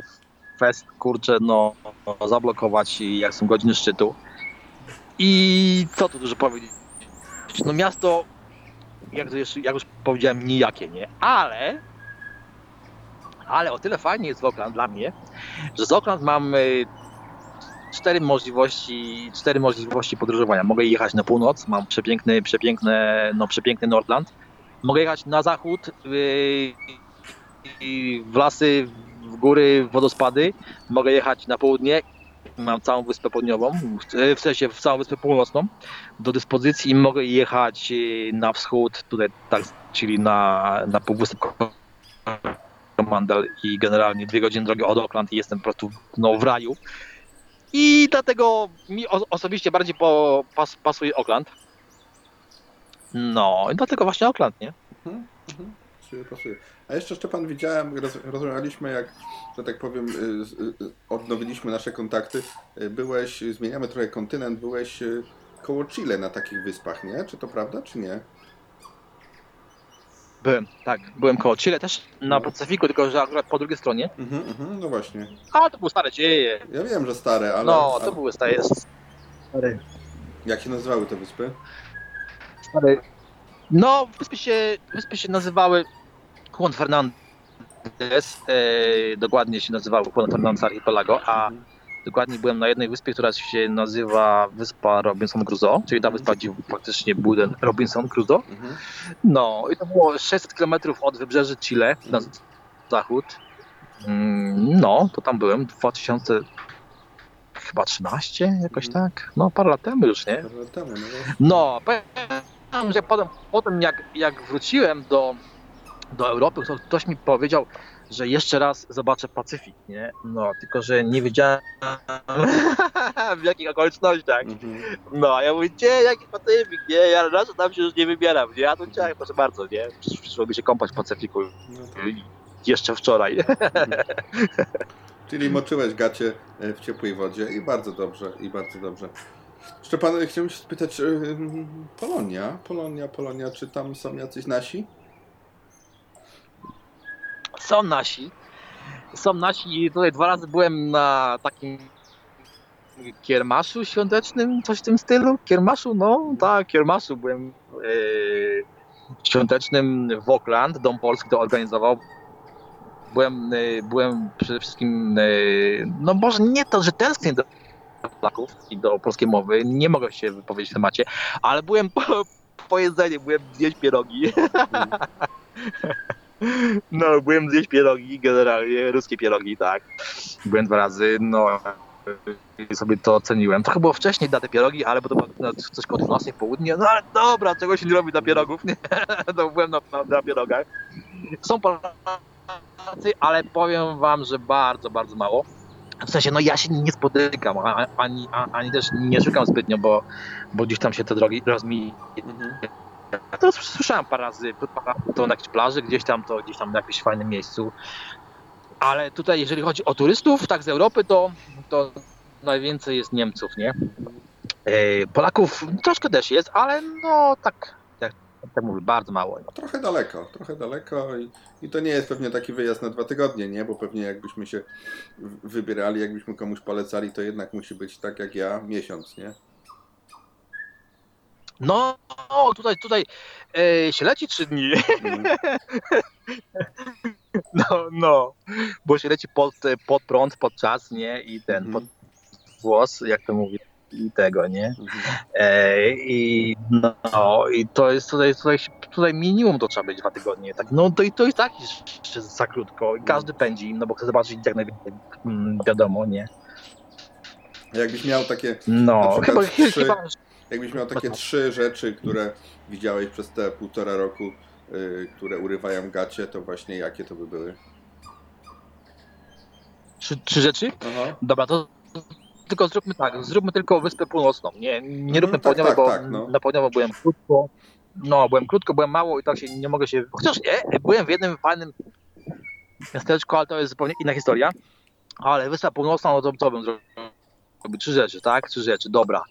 [0.60, 1.76] fest, kurczę, no,
[2.28, 4.16] zablokować, jak są godziny szczytu.
[5.20, 6.72] I co tu dużo powiedzieć?
[7.66, 8.26] No miasto,
[9.12, 11.08] jak, to już, jak już powiedziałem, nijakie, nie?
[11.20, 11.82] Ale,
[13.47, 15.14] ale o tyle fajnie jest w Oakland dla mnie,
[15.78, 16.56] że z Oakland mam
[17.95, 20.63] cztery możliwości, cztery możliwości podróżowania.
[20.63, 24.33] Mogę jechać na północ, mam przepiękny, przepiękne, no przepiękny Nordland.
[24.83, 26.09] Mogę jechać na zachód, y,
[27.81, 28.87] y, w lasy,
[29.21, 30.53] w góry, w wodospady.
[30.89, 32.01] Mogę jechać na południe,
[32.57, 33.71] mam całą wyspę południową,
[34.35, 35.67] w sensie w całą wyspę północną
[36.19, 41.39] do dyspozycji i mogę jechać y, na wschód, tutaj tak, czyli na, na półwysep
[43.09, 46.75] Mandel i generalnie dwie godziny drogi od Oakland i jestem po prostu no, w raju.
[47.78, 51.51] I dlatego mi osobiście bardziej po, pas, pasuje Oakland.
[53.13, 54.73] No, i dlatego właśnie Oakland, nie?
[55.05, 55.73] Mhm, mhm.
[56.30, 56.55] Pasuje.
[56.88, 59.13] A jeszcze Szczepan widziałem, roz, rozmawialiśmy jak,
[59.57, 62.43] że tak powiem, y, y, odnowiliśmy nasze kontakty.
[62.82, 65.03] Y, Byłeś, zmieniamy trochę kontynent, byłeś
[65.61, 67.26] koło Chile na takich wyspach, nie?
[67.26, 68.19] Czy to prawda, czy nie?
[70.45, 74.09] Byłem, tak, byłem koło Chile też na Pacyfiku, tylko że akurat po drugiej stronie.
[74.19, 75.27] Mhm, mhm, no właśnie.
[75.53, 76.59] A, to były stare dzieje.
[76.71, 77.63] Ja wiem, że stare, ale...
[77.63, 78.63] No, to ale- były stare.
[79.49, 79.77] stare.
[80.45, 81.51] Jak się nazywały te wyspy?
[82.69, 82.97] stare.
[83.71, 85.83] No, wyspy się, wyspy się nazywały
[86.59, 87.13] Juan Fernandez,
[88.47, 91.49] e, dokładnie się nazywały Juan Fernandez Archipelago, a
[92.06, 96.53] dokładnie byłem na jednej wyspie, która się nazywa Wyspa Robinson Crusoe, czyli ta wyspa, gdzie
[96.70, 98.41] faktycznie był ten Robinson Crusoe.
[99.24, 102.20] No, i to było 600 km od wybrzeży Chile na
[102.91, 103.26] zachód.
[104.08, 106.39] Mm, No, to tam byłem 2000
[107.53, 109.32] chyba 13, jakoś tak.
[109.38, 110.43] No, parę lat temu już, nie?
[110.43, 110.49] No.
[111.39, 115.36] No, powiem, że potem, potem jak, jak wróciłem do,
[116.12, 117.66] do Europy, to ktoś mi powiedział,
[118.12, 120.12] że jeszcze raz zobaczę Pacyfik, nie?
[120.26, 121.60] No, tylko że nie wiedziałem
[123.41, 124.41] w jakich okolicznościach.
[125.12, 126.95] No, a ja mówię, gdzie, jaki Pacyfik, nie?
[126.95, 128.70] Ja raz tam się już nie wybieram, nie?
[128.72, 129.88] A to chciałem, proszę bardzo, nie?
[130.01, 131.39] Przysz- Przyszłoby się kąpać w Pacyfiku
[132.68, 133.38] jeszcze wczoraj.
[135.30, 139.10] Czyli moczyłeś gacie e, w ciepłej wodzie i bardzo dobrze, i bardzo dobrze.
[139.84, 141.03] Szczepan, chciałbym się spytać, e,
[141.99, 144.86] Polonia, Polonia, Polonia, czy tam są jacyś nasi?
[147.66, 148.32] Są nasi.
[149.13, 151.78] Są nasi i tutaj dwa razy byłem na takim
[153.22, 155.38] kiermaszu świątecznym, coś w tym stylu.
[155.45, 157.53] Kiermaszu, no tak, kiermaszu byłem
[157.84, 158.63] yy,
[159.24, 161.97] świątecznym w Auckland, Dom Polski to organizował.
[163.13, 167.43] Byłem, yy, byłem przede wszystkim, yy, no może nie to, że tęsknię do
[168.22, 171.03] Polaków i do polskiej mowy, nie mogę się wypowiedzieć w temacie,
[171.41, 172.01] ale byłem po,
[172.70, 174.32] po jedzeniu, byłem zjeść pierogi.
[176.91, 179.83] No, byłem zjeść pierogi, generalnie ruskie pierogi, tak.
[180.45, 181.59] Byłem dwa razy, no
[182.73, 183.63] sobie to oceniłem.
[183.63, 186.36] Trochę było wcześniej na te pierogi, ale bo to było no, coś koło 12 w
[186.36, 186.77] południe.
[186.77, 188.75] No ale dobra, czego się nie robi dla pierogów, nie?
[189.38, 190.65] To byłem na, na, na pierogach.
[191.41, 195.45] Są Polacy, ale powiem wam, że bardzo, bardzo mało.
[196.07, 197.57] W sensie, no ja się nie spotykam,
[197.97, 200.01] ani, a- ani też nie szukam zbytnio, bo,
[200.53, 201.93] bo gdzieś tam się te drogi rozmi...
[203.39, 204.53] To słyszałem parę razy,
[205.16, 207.72] to na jakiejś plaży, gdzieś tam, to gdzieś tam na jakimś fajnym miejscu.
[208.80, 211.32] Ale tutaj, jeżeli chodzi o turystów, tak z Europy, to,
[211.70, 211.91] to
[212.43, 213.74] najwięcej jest Niemców, nie?
[214.66, 218.13] E, Polaków troszkę też jest, ale no tak, jak
[218.55, 219.39] tak mówię, bardzo mało.
[219.53, 221.30] Trochę daleko, trochę daleko i,
[221.61, 223.66] i to nie jest pewnie taki wyjazd na dwa tygodnie, nie?
[223.66, 224.61] Bo pewnie jakbyśmy się
[225.43, 229.34] wybierali, jakbyśmy komuś polecali, to jednak musi być tak jak ja, miesiąc, nie?
[231.60, 231.97] No,
[232.30, 233.03] no tutaj, tutaj
[233.58, 234.72] e, się leci trzy dni.
[237.53, 238.34] No, no,
[238.86, 239.56] bo się leci pod,
[239.88, 241.22] pod prąd, pod czas, nie?
[241.22, 241.84] I ten, pod
[242.62, 243.60] włos, jak to mówi,
[243.91, 244.76] i tego, nie?
[245.34, 248.58] E, I no, i to jest tutaj, tutaj,
[248.91, 250.72] tutaj minimum to trzeba być dwa tygodnie, tak?
[250.72, 251.51] No to i to i tak
[251.99, 252.93] jeszcze za krótko.
[253.06, 254.93] Każdy pędzi, no bo chce zobaczyć jak najwięcej,
[255.26, 256.28] mm, wiadomo, nie?
[257.74, 260.03] Jakbyś miał takie No, chyba- trzy, chyba-
[260.49, 262.31] jakbyś miał takie trzy rzeczy, które
[262.69, 264.23] widziałeś przez te półtora roku,
[264.73, 267.55] y, które urywają gacie, to właśnie jakie to by były?
[269.99, 270.71] Trzy, trzy rzeczy?
[270.79, 271.15] Aha.
[271.21, 271.67] Dobra, to
[272.47, 274.51] tylko zróbmy tak, zróbmy tylko Wyspę Północną.
[274.55, 276.27] Nie, nie róbmy tak, południowej, tak, bo tak, no.
[276.27, 277.49] na południowo byłem krótko.
[278.03, 280.03] No, byłem krótko, byłem mało i tak się nie mogę się.
[280.11, 281.73] Chociaż nie, byłem w jednym fajnym
[282.93, 284.49] miasteczku, ale to jest zupełnie inna historia.
[285.17, 286.81] Ale Wyspa Północna, no to co bym zrobił?
[287.79, 288.49] Trzy rzeczy, tak?
[288.49, 289.23] Trzy rzeczy, dobra.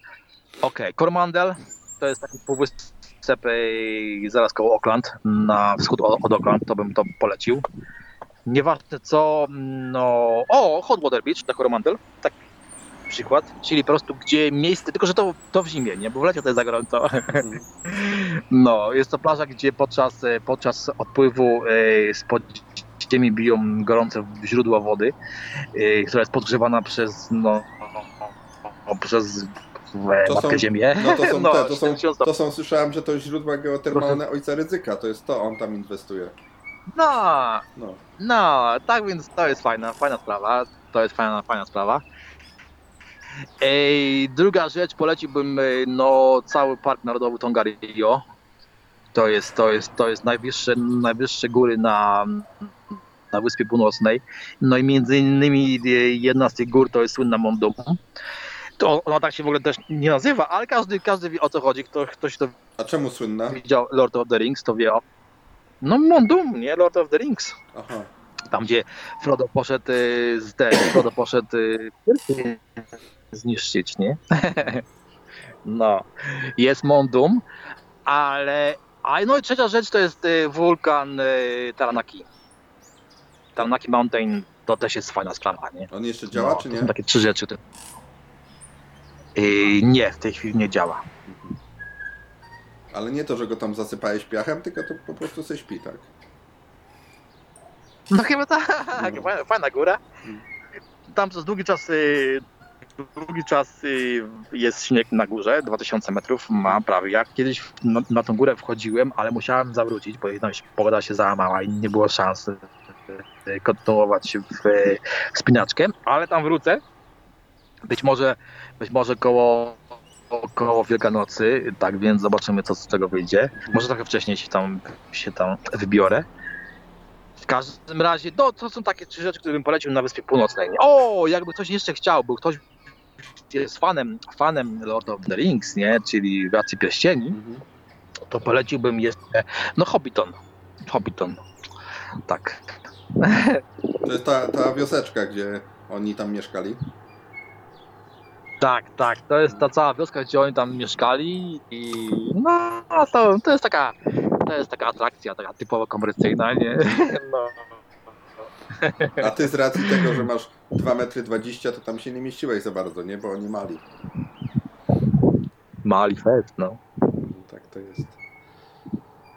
[0.61, 1.55] Okej, Coromandel
[1.99, 3.39] to jest taki półwysep
[4.27, 7.61] zaraz koło Auckland, na wschód od, Auckland, to bym to polecił.
[8.45, 9.47] Nieważne co,
[9.91, 10.43] no...
[10.49, 12.33] O, Hot Water Beach na Coromandel, tak
[13.09, 16.23] przykład, czyli po prostu gdzie miejsce, tylko że to, to w zimie, nie, bo w
[16.23, 17.07] lecie to jest za gorąco.
[18.51, 22.43] No, jest to plaża, gdzie podczas, e, podczas odpływu e, spod
[23.11, 25.13] ziemi biją gorące źródła wody,
[25.75, 27.63] e, która jest podgrzewana przez, no,
[28.99, 29.45] przez
[30.11, 30.95] e, To są, ziemię.
[31.03, 34.55] no to są, te, to, są, 70 to są, słyszałem, że to źródła geotermalne ojca
[34.55, 36.29] Ryzyka, to jest to, on tam inwestuje.
[36.97, 37.93] No, No.
[38.19, 40.63] no, tak więc to jest fajna, fajna sprawa.
[40.91, 42.01] To jest fajna, fajna sprawa.
[43.61, 48.21] Ej, druga rzecz, poleciłbym e, no, cały Park Narodowy Tongariro.
[49.13, 52.25] To jest, to jest, to jest najwyższe, najwyższe góry na,
[53.33, 54.21] na Wyspie Północnej.
[54.61, 57.73] No i między innymi e, jedna z tych gór to jest słynna Mondum.
[58.77, 61.61] To ona tak się w ogóle też nie nazywa, ale każdy, każdy wie o co
[61.61, 61.83] chodzi.
[61.83, 62.47] Kto, ktoś to
[62.77, 63.49] A czemu słynna?
[63.49, 65.01] widział Lord of the Rings, to wie o...
[65.81, 66.75] No Mondum, nie?
[66.75, 67.55] Lord of the Rings.
[67.77, 68.01] Aha.
[68.51, 68.83] Tam, gdzie
[69.23, 71.91] Frodo poszedł y, z ten, Frodo poszedł y,
[73.31, 74.17] zniszczyć, nie?
[75.65, 76.03] No.
[76.57, 77.41] Jest Mondum,
[78.05, 78.75] ale...
[79.03, 82.25] A no i trzecia rzecz to jest y, wulkan y, Taranaki.
[83.55, 85.87] Taranaki Mountain to też jest fajna sprawa, nie?
[85.91, 86.81] On jeszcze działa, no, czy To nie?
[86.81, 87.45] są takie trzy rzeczy.
[89.37, 91.01] Y, nie, w tej chwili nie działa.
[92.93, 95.95] Ale nie to, że go tam zasypałeś piachem, tylko to po prostu se śpi, tak?
[98.11, 99.97] No chyba tak, fajna, fajna góra.
[101.15, 102.41] Tam przez długi czas, y,
[103.15, 107.11] długi czas y, jest śnieg na górze, 2000 metrów ma prawie.
[107.11, 111.61] Ja kiedyś na, na tą górę wchodziłem, ale musiałem zawrócić, bo no, pogoda się załamała
[111.61, 112.49] i nie było szans
[113.47, 114.69] e, kontynuować w
[115.33, 116.81] wspinaczkę, ale tam wrócę.
[117.87, 118.35] Być może,
[118.79, 119.75] być może koło,
[120.53, 123.49] koło Wielkanocy, tak więc zobaczymy, co z tego wyjdzie.
[123.73, 124.79] Może trochę wcześniej się tam,
[125.11, 126.23] się tam wybiorę.
[127.35, 130.69] W każdym razie, no, to są takie trzy rzeczy, które bym polecił na Wyspie Północnej.
[130.79, 132.59] O, jakby ktoś jeszcze chciał, bo ktoś
[133.53, 137.33] jest fanem, fanem Lord of the Rings, nie, czyli Władcy Pierścieni,
[138.29, 139.43] to poleciłbym jeszcze,
[139.77, 140.33] no Hobbiton.
[140.89, 141.35] Hobbiton.
[142.27, 142.61] Tak.
[144.05, 146.75] To jest ta, ta wioseczka, gdzie oni tam mieszkali.
[148.65, 151.91] Tak, tak, to jest ta cała wioska, gdzie oni tam mieszkali i
[152.35, 153.93] no to, to jest taka
[154.47, 156.77] to jest taka atrakcja, taka typowo komercyjna, nie?
[157.31, 157.47] No.
[159.25, 162.71] A ty z racji tego, że masz 2,20 m, to tam się nie mieściłeś za
[162.71, 163.17] bardzo, nie?
[163.17, 163.79] Bo oni mali.
[165.83, 166.77] Mali fest, no.
[167.51, 168.24] Tak to jest.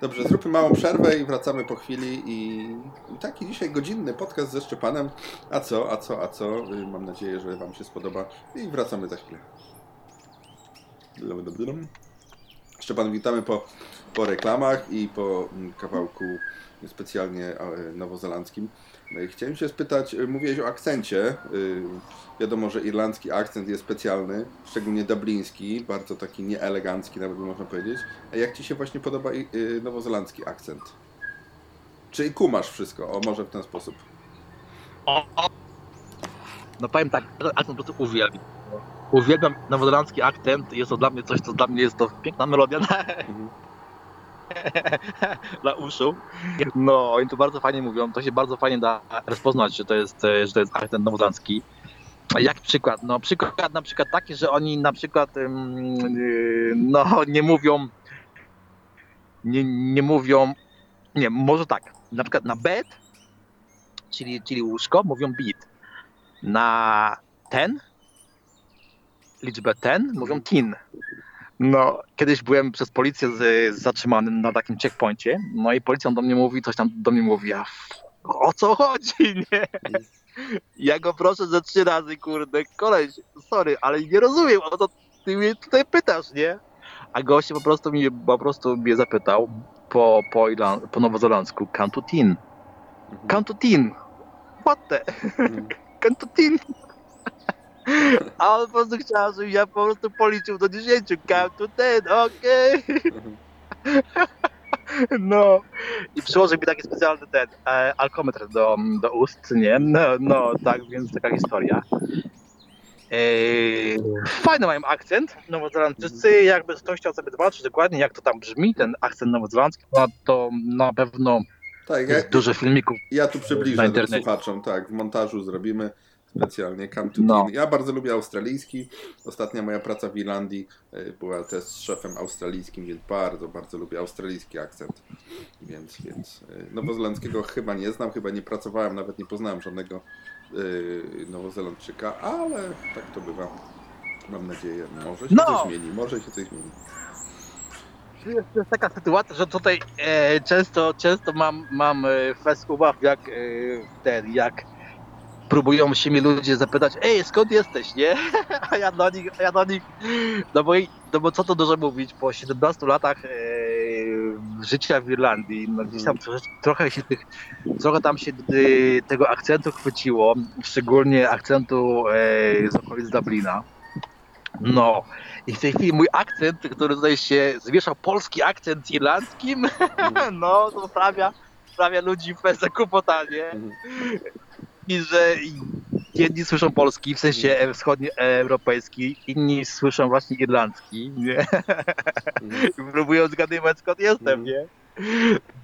[0.01, 2.69] Dobrze, zróbmy małą przerwę i wracamy po chwili i
[3.21, 5.11] taki dzisiaj godzinny podcast ze Szczepanem.
[5.51, 6.59] A co, a co, a co?
[6.59, 9.39] Y, Mam nadzieję, że Wam się spodoba i wracamy za chwilę.
[12.81, 13.65] Szczepan, witamy po,
[14.15, 16.25] po reklamach i po mm, kawałku
[16.87, 18.69] specjalnie e, nowozelandzkim.
[19.11, 21.37] I Chciałem się spytać, y, mówiłeś o akcencie.
[21.55, 21.83] y,
[22.41, 27.99] Wiadomo, że irlandzki akcent jest specjalny, szczególnie dubliński, bardzo taki nieelegancki, nawet by można powiedzieć.
[28.33, 29.31] A jak Ci się właśnie podoba
[29.83, 30.83] nowozelandzki akcent?
[32.11, 33.13] Czy i kumasz wszystko?
[33.13, 33.95] O, może w ten sposób.
[36.81, 38.43] No powiem tak, akcent po prostu uwielbiam.
[39.13, 42.79] Uwielbiam nowozelandzki akcent, jest to dla mnie coś, co dla mnie jest to piękna melodia
[42.81, 42.87] na,
[45.63, 46.15] dla uszu.
[46.75, 50.25] No, oni to bardzo fajnie mówią, to się bardzo fajnie da rozpoznać, że to jest,
[50.25, 51.63] e, że to jest akcent nowozelandzki.
[52.39, 53.03] Jak przykład?
[53.03, 57.89] No przykład na przykład taki, że oni na przykład yy, no nie mówią
[59.45, 60.55] nie, nie mówią
[61.15, 61.83] nie, może tak,
[62.13, 62.87] na przykład na bed,
[64.11, 65.69] czyli, czyli łóżko, mówią beat.
[66.43, 67.17] Na
[67.51, 67.81] ten,
[69.43, 70.75] liczbę ten, mówią tin.
[71.61, 76.35] No, kiedyś byłem przez policję z, zatrzymany na takim checkpoincie, no i policjant do mnie
[76.35, 77.65] mówi, coś tam do mnie mówi, a
[78.25, 79.15] o co chodzi,
[79.53, 79.67] nie?
[80.77, 84.89] Ja go proszę ze trzy razy, kurde, koleś, sorry, ale nie rozumiem, o co
[85.25, 86.59] ty mnie tutaj pytasz, nie?
[87.13, 89.49] A gość po prostu mnie, po prostu mnie zapytał
[89.89, 92.37] po, po, Irlan- po nowozelandzku, count to tin.
[93.29, 93.95] Count to tin.
[94.61, 95.01] What the?
[96.01, 96.59] count to tin.
[98.39, 101.09] A on po prostu chciał, żebym ja po prostu policzył do 10.
[101.27, 102.83] Count to ten, okej.
[105.19, 105.61] No.
[106.17, 109.77] I przyłożył mi taki specjalny ten e, alkometr do, do ust, nie?
[109.81, 111.83] No, no, tak, więc taka historia.
[113.11, 113.97] Eee,
[114.29, 118.95] fajny mają akcent nowozelandczycy, jakby ktoś chciał sobie zobaczyć dokładnie jak to tam brzmi, ten
[119.01, 121.41] akcent nowozelandzki, no to na pewno
[121.87, 124.17] Tak, jest dużo filmików Ja tu na przybliżę internecie.
[124.25, 125.91] słuchaczom, tak, w montażu zrobimy
[126.39, 127.47] specjalnie Come to No.
[127.53, 128.89] Ja bardzo lubię australijski.
[129.25, 133.99] Ostatnia moja praca w Irlandii y, była też z szefem australijskim, więc bardzo, bardzo lubię
[133.99, 135.03] australijski akcent.
[135.63, 140.01] Więc, więc y, nowozelandzkiego chyba nie znam, chyba nie pracowałem, nawet nie poznałem żadnego
[140.55, 142.63] y, nowozelandczyka, ale
[142.95, 143.49] tak to bywa.
[144.29, 145.45] Mam nadzieję, może się No!
[145.45, 146.71] coś zmieni, może się coś zmieni.
[148.25, 153.29] To jest taka sytuacja, że tutaj e, często, często mam, mam e, fest ubaw, jak
[153.29, 153.33] e,
[154.05, 154.65] ten, jak
[155.49, 158.17] próbują się mi ludzie zapytać, ej, skąd jesteś, nie?
[158.71, 159.83] A ja do nich, a ja do nich,
[160.55, 160.73] no bo,
[161.13, 163.29] no bo co to dużo mówić, po 17 latach e,
[164.65, 167.27] życia w Irlandii, no gdzieś tam trochę, trochę się tych,
[167.81, 170.35] trochę tam się e, tego akcentu chwyciło,
[170.65, 172.15] szczególnie akcentu e,
[172.71, 173.63] z okolic Dublina.
[174.61, 175.03] No,
[175.47, 179.67] i w tej chwili mój akcent, który tutaj się zmieszał, polski akcent z irlandzkim,
[180.33, 181.33] no, to sprawia,
[181.73, 183.51] sprawia ludzi w pełne kłopotanie.
[184.89, 185.37] I że
[186.15, 191.47] jedni słyszą polski, w sensie e, wschodnioeuropejski, inni słyszą właśnie irlandzki, nie?
[192.79, 194.67] I próbują zgadywać skąd jestem, nie?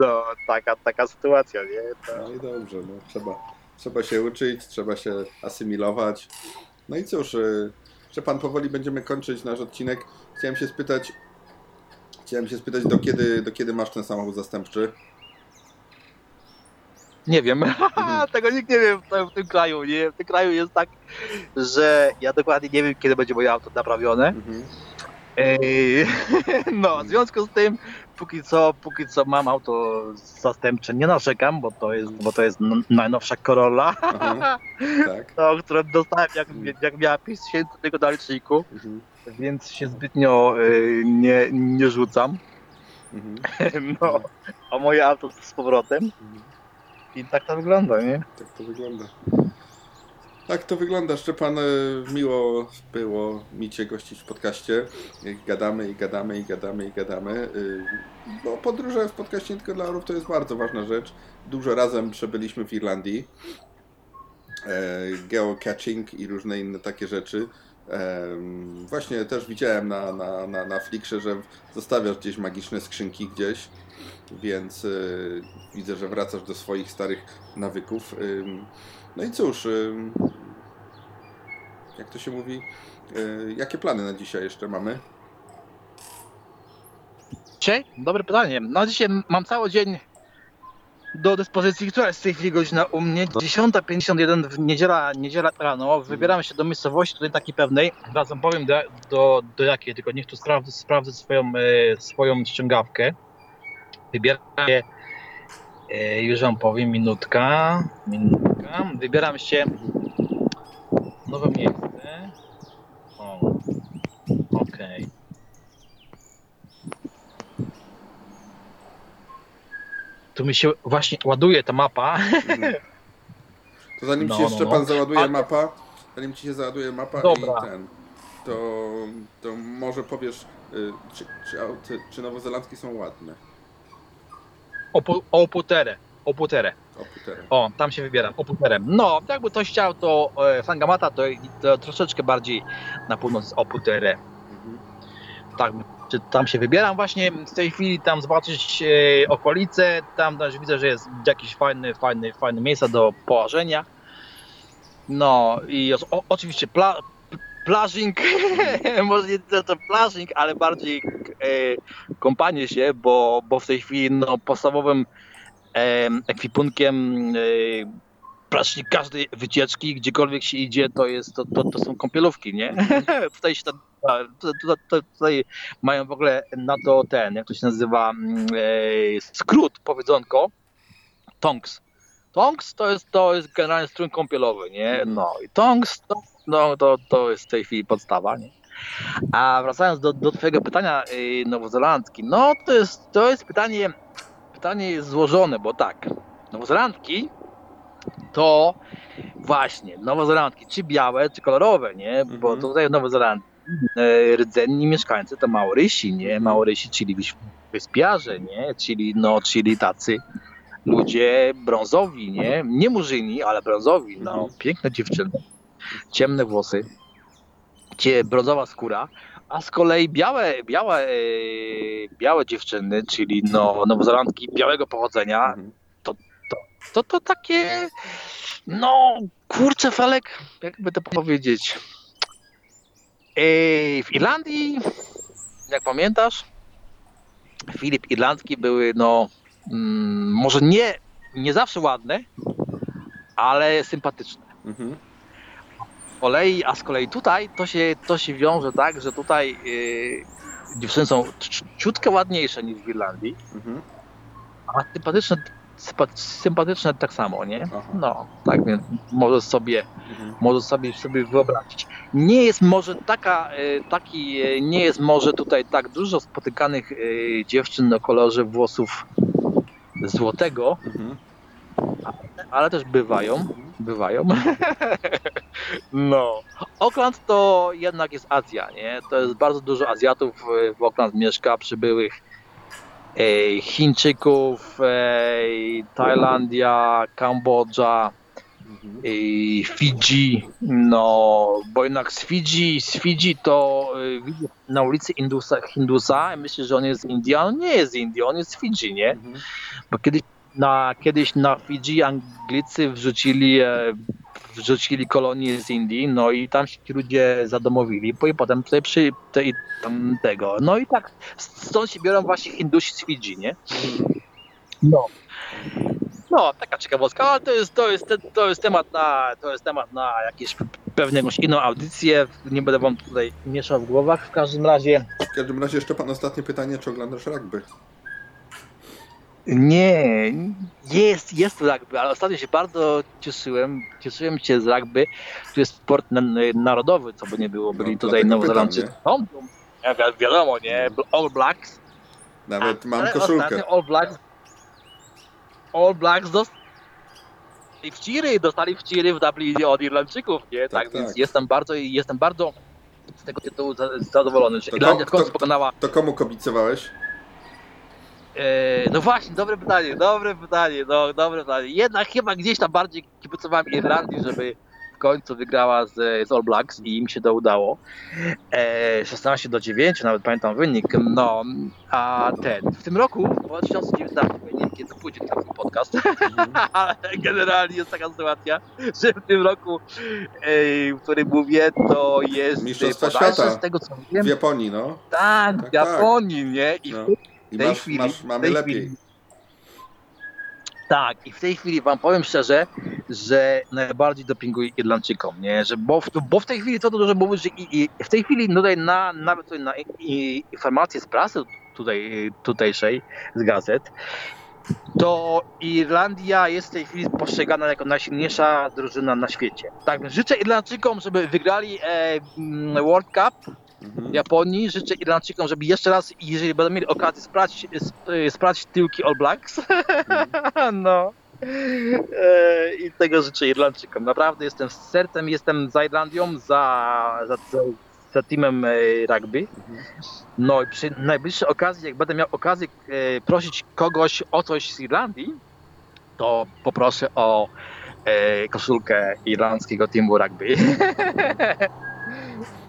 [0.00, 1.82] No, taka, taka sytuacja, nie?
[2.06, 2.18] To...
[2.18, 3.34] No i dobrze, no, trzeba,
[3.76, 6.28] trzeba się uczyć, trzeba się asymilować.
[6.88, 7.72] No i cóż, y,
[8.12, 10.04] że pan powoli będziemy kończyć nasz odcinek.
[10.38, 11.12] Chciałem się spytać,
[12.26, 14.92] chciałem się spytać, do kiedy, do kiedy masz ten samochód zastępczy?
[17.26, 17.64] Nie wiem,
[18.32, 20.10] tego nikt nie wie w, tym- w tym kraju, nie?
[20.10, 20.88] W tym kraju jest tak,
[21.56, 24.34] że ja dokładnie nie wiem, kiedy będzie moje auto naprawione.
[25.36, 26.06] Ej,
[26.72, 27.78] no, w związku z tym,
[28.16, 32.58] póki co, póki co mam auto zastępcze, nie narzekam, bo to jest, bo to jest
[32.90, 33.94] najnowsza Corolla,
[35.06, 35.32] tak.
[35.36, 36.48] no, którą dostałem jak,
[36.82, 38.64] jak miała 5 tysięcy tylko na liczniku,
[39.38, 42.38] więc się zbytnio y, nie, nie rzucam.
[44.00, 44.20] No,
[44.70, 46.10] a moje auto z powrotem.
[47.16, 48.22] I tak to wygląda, nie?
[48.38, 49.04] Tak to wygląda.
[50.48, 51.58] Tak to wygląda, Szczepan.
[51.58, 51.62] e,
[52.12, 54.86] Miło było mi Cię gościć w podcaście.
[55.46, 57.48] Gadamy i gadamy i gadamy i gadamy.
[57.56, 57.84] Y,
[58.44, 61.12] No, podróże w podcaście nie tylko dla orów to jest bardzo ważna rzecz.
[61.46, 63.28] Dużo razem przebyliśmy w Irlandii.
[64.66, 67.48] E, Geocaching i różne inne takie rzeczy.
[68.88, 71.36] Właśnie też widziałem na, na, na, na Flickrze, że
[71.74, 73.68] zostawiasz gdzieś magiczne skrzynki gdzieś,
[74.32, 75.42] więc y,
[75.74, 77.24] widzę, że wracasz do swoich starych
[77.56, 78.14] nawyków.
[78.22, 78.66] Ym,
[79.16, 80.12] no i cóż, ym,
[81.98, 82.60] jak to się mówi,
[83.16, 84.98] y, jakie plany na dzisiaj jeszcze mamy?
[87.60, 87.84] Dzisiaj?
[87.98, 88.60] Dobre pytanie.
[88.60, 89.98] No dzisiaj mam cały dzień
[91.14, 91.90] do dyspozycji.
[91.90, 93.26] Która jest w tej chwili godzina u mnie?
[93.26, 96.00] 10.51 w niedziela, niedziela rano.
[96.00, 97.92] Wybieram się do miejscowości tutaj takiej pewnej.
[98.14, 98.74] Razem powiem do,
[99.10, 101.52] do, do jakiej, tylko niech tu sprawdzę, sprawdzę swoją,
[101.98, 103.14] swoją ściągawkę.
[104.14, 104.82] Wybieram się,
[105.90, 107.82] e, już wam powiem, minutka.
[108.06, 108.90] Minutka.
[108.98, 109.64] Wybieram się
[111.26, 112.30] nowe miejsce.
[113.18, 113.40] O,
[114.60, 115.06] okej.
[120.34, 122.18] Tu mi się właśnie ładuje ta mapa.
[124.00, 124.84] To zanim No, Ci się no, no.
[124.84, 125.68] załaduje Ale- mapa,
[126.16, 127.52] zanim Ci się załaduje mapa Dobra.
[127.58, 127.86] i ten,
[128.44, 128.90] to,
[129.42, 131.26] to może powiesz, y, czy,
[131.88, 133.34] czy, czy nowozelandzkie są ładne?
[134.94, 135.96] Opu, oputerę.
[136.24, 136.72] Oputerę.
[137.00, 137.42] Oputerę.
[137.50, 138.34] O, tam się wybieram.
[138.36, 138.84] Oputerem.
[138.86, 141.22] No, jakby ktoś chciał, to e, Sangamata to,
[141.62, 142.62] to troszeczkę bardziej
[143.08, 144.16] na północ Oputerę.
[145.58, 145.72] Tak,
[146.10, 150.78] czy tam się wybieram właśnie w tej chwili, tam zobaczyć e, okolice, tam też widzę,
[150.78, 153.84] że jest jakieś fajne, fajne, fajne miejsca do położenia.
[155.08, 156.96] No i o, oczywiście pla,
[157.64, 158.20] plażing,
[159.04, 161.02] może nie tyle to plażing, ale bardziej
[161.40, 165.06] e, kąpanie się, bo, bo w tej chwili no, podstawowym
[165.74, 168.04] em, ekwipunkiem e,
[168.54, 172.74] praktycznie każdej wycieczki, gdziekolwiek się idzie, to, jest, to, to, to są kąpielówki, nie?
[173.34, 173.72] tutaj, się ta,
[174.88, 175.44] to, tutaj
[175.82, 180.50] mają w ogóle na to ten, jak to się nazywa, mm, e, skrót, powiedzonko,
[181.40, 181.80] tongs.
[182.32, 185.02] Tongs to jest, to jest generalnie strój kąpielowy, nie?
[185.06, 188.50] No i tongs to, no, to, to jest w tej chwili podstawa, nie?
[189.32, 193.92] A wracając do, do twojego pytania yy, nowozelandzki, no to jest, to jest pytanie,
[194.52, 196.08] pytanie jest złożone, bo tak,
[196.52, 197.28] nowozelandki
[198.32, 198.74] to
[199.36, 202.24] właśnie nowozelandki, czy białe, czy kolorowe, nie?
[202.40, 203.46] Bo tutaj w Nowej Zelandii
[203.96, 206.40] e, rdzenni mieszkańcy to Maorysi, nie?
[206.40, 207.34] Maorysi, czyli wys-
[207.72, 208.74] wyspiarze, nie?
[208.74, 210.16] Czyli, no, czyli tacy
[210.86, 212.62] ludzie brązowi, nie?
[212.66, 214.48] Nie murzyni, ale brązowi, no.
[214.58, 215.30] Piękne dziewczyny,
[216.12, 216.84] ciemne włosy,
[217.96, 219.08] cie, brązowa skóra,
[219.48, 221.06] a z kolei białe, białe,
[222.18, 225.54] białe dziewczyny, czyli no, nowozelandki białego pochodzenia,
[226.02, 226.14] to,
[226.50, 226.56] to,
[226.92, 227.88] to, to takie,
[228.66, 229.18] no,
[229.48, 231.78] kurczę Felek, jakby to powiedzieć,
[234.04, 234.78] w Irlandii,
[235.70, 236.44] jak pamiętasz,
[237.78, 239.28] Filip Irlandzki były, no,
[239.72, 240.94] mm, może nie,
[241.34, 242.20] nie zawsze ładne,
[243.36, 244.42] ale sympatyczne.
[244.64, 245.13] Z
[246.24, 250.24] kolei, a z kolei tutaj to się, to się wiąże tak, że tutaj yy,
[250.80, 251.24] dziewczyny są
[251.78, 253.36] ciutkę ładniejsze niż w Irlandii,
[254.66, 255.36] a sympatyczne,
[255.80, 257.68] sympa- sympatyczne tak samo, nie?
[257.94, 259.84] No, tak więc możesz sobie,
[260.40, 261.86] możesz sobie, sobie wyobrazić.
[262.12, 266.96] Nie jest może taka, e, taki, e, nie jest może tutaj tak dużo spotykanych e,
[267.46, 269.06] dziewczyn o kolorze włosów
[270.04, 271.33] złotego, ale,
[272.50, 273.46] ale też bywają,
[273.80, 274.24] bywają.
[275.92, 276.42] No.
[276.80, 279.00] Auckland to jednak jest Azja, nie?
[279.10, 282.20] To jest bardzo dużo Azjatów e, w Auckland mieszka, przybyłych
[283.16, 285.44] e, Chińczyków, e,
[285.94, 288.10] Tajlandia, Kambodża,
[289.04, 293.88] e, Fidżi, no, bo jednak z Fidżi, z Fidżi to
[294.68, 297.92] e, na ulicy Hindusa, Hindusa myślę, że on jest z Indii, a on nie jest
[297.92, 299.16] z Indii, on jest z Fidżi, nie?
[299.90, 300.22] Bo kiedyś
[300.56, 303.92] na, kiedyś na Fidżi Anglicy wrzucili, e,
[304.54, 309.10] wrzucili kolonię z Indii, no i tam się ci ludzie zadomowili, i potem tutaj przy
[309.32, 310.56] tej, tam tego.
[310.60, 313.56] No i tak stąd się biorą właśnie Hindusi z Fidżi, nie?
[314.82, 315.06] No.
[316.30, 319.92] No, taka ciekawostka, ale to jest, to jest, to jest temat na, to jest temat
[319.92, 320.56] na jakieś
[320.94, 322.26] pewnie jakąś inną audycję.
[322.50, 324.26] Nie będę wam tutaj mieszał w głowach.
[324.26, 327.62] W każdym razie W każdym razie jeszcze pan ostatnie pytanie, czy oglądasz rugby?
[329.46, 330.32] Nie,
[330.90, 335.06] jest, jest rugby, ale ostatnio się bardzo cieszyłem, cieszyłem się z rugby,
[335.54, 336.20] to jest sport na,
[336.54, 338.92] narodowy, co by nie było, byli tutaj dlatego Nowozelandczycy.
[339.06, 339.18] No,
[339.82, 341.78] ja wi- wiadomo, nie, All Blacks.
[342.48, 343.62] Nawet mam ale koszulkę.
[343.70, 344.18] All Blacks,
[345.72, 346.50] All Blacks dos,
[347.72, 350.68] dostali wciry, dostali wciry w Dublinie od Irlandczyków, nie?
[350.68, 351.16] Tak, więc tak.
[351.16, 352.52] jestem bardzo, jestem bardzo
[353.16, 356.12] z tego tytułu za- zadowolony, że To Irlandia w ko- końcu to- pokonała To komu
[356.14, 356.90] kobicowałeś?
[358.36, 361.68] E, no właśnie, dobre pytanie, dobre pytanie, no dobre pytanie.
[361.68, 364.56] Jednak chyba gdzieś tam bardziej kibicowałem Irlandii, żeby
[364.94, 367.76] w końcu wygrała z, z All Blacks i im się to udało.
[368.52, 370.86] E, 16 do 9, nawet pamiętam wynik.
[371.14, 371.42] No,
[371.90, 375.92] a ten, w tym roku, w 2019, nie wiem kiedy pójdzie ten podcast,
[376.72, 379.80] ale generalnie jest taka sytuacja, że w tym roku,
[380.42, 384.98] e, w którym mówię, to jest Mistrzostwa świata z tego co wiem, w Japonii, no.
[385.10, 386.76] tak, Tak, w Japonii, nie?
[386.84, 387.06] I No.
[387.54, 388.74] W I tej masz, chwili, masz, mamy tej lepiej.
[388.74, 388.96] chwili-
[390.88, 392.66] Tak, i w tej chwili wam powiem szczerze,
[393.10, 395.64] że najbardziej dopinguję Irlandczykom, nie?
[395.64, 398.24] Że bo, w, bo w tej chwili to dużo mówić, że i, i w tej
[398.24, 401.40] chwili tutaj na, nawet tutaj na i, informacje z prasy
[401.74, 403.02] tutaj, tutejszej,
[403.34, 403.82] z gazet,
[404.98, 409.68] to Irlandia jest w tej chwili postrzegana jako najsilniejsza drużyna na świecie.
[409.84, 413.56] Tak więc życzę Irlandczykom, żeby wygrali e, mm, World Cup
[414.10, 414.70] w Japonii.
[414.70, 419.60] Życzę Irlandczykom, żeby jeszcze raz, jeżeli będą mieli okazję, sprawdzić, sp- sprawdzić tyłki All Blacks.
[420.72, 421.12] no.
[421.42, 424.04] E, I tego życzę Irlandczykom.
[424.04, 427.36] Naprawdę jestem z sercem, jestem za Irlandią, za, za,
[428.12, 428.70] za, teamem e,
[429.08, 429.46] rugby.
[430.38, 434.80] No i przy najbliższej okazji, jak będę miał okazję e, prosić kogoś o coś z
[434.80, 435.34] Irlandii,
[436.16, 437.48] to poproszę o
[438.04, 440.56] e, koszulkę irlandzkiego teamu rugby.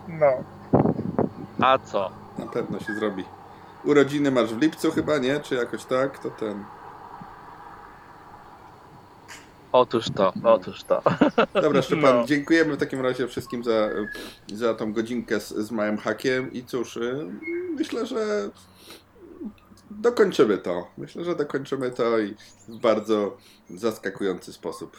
[0.07, 0.54] no.
[1.65, 2.11] A co?
[2.37, 3.23] Na pewno się zrobi.
[3.83, 5.39] Urodziny masz w lipcu chyba, nie?
[5.39, 6.19] Czy jakoś tak?
[6.19, 6.63] To ten...
[9.71, 11.01] Otóż to, otóż to.
[11.61, 12.25] Dobra, Szczepan, No.
[12.25, 13.89] dziękujemy w takim razie wszystkim za,
[14.53, 17.25] za tą godzinkę z, z małym hakiem i cóż, y,
[17.75, 18.49] myślę, że
[19.91, 20.87] dokończymy to.
[20.97, 22.35] Myślę, że dokończymy to i
[22.67, 23.37] w bardzo
[23.69, 24.97] zaskakujący sposób.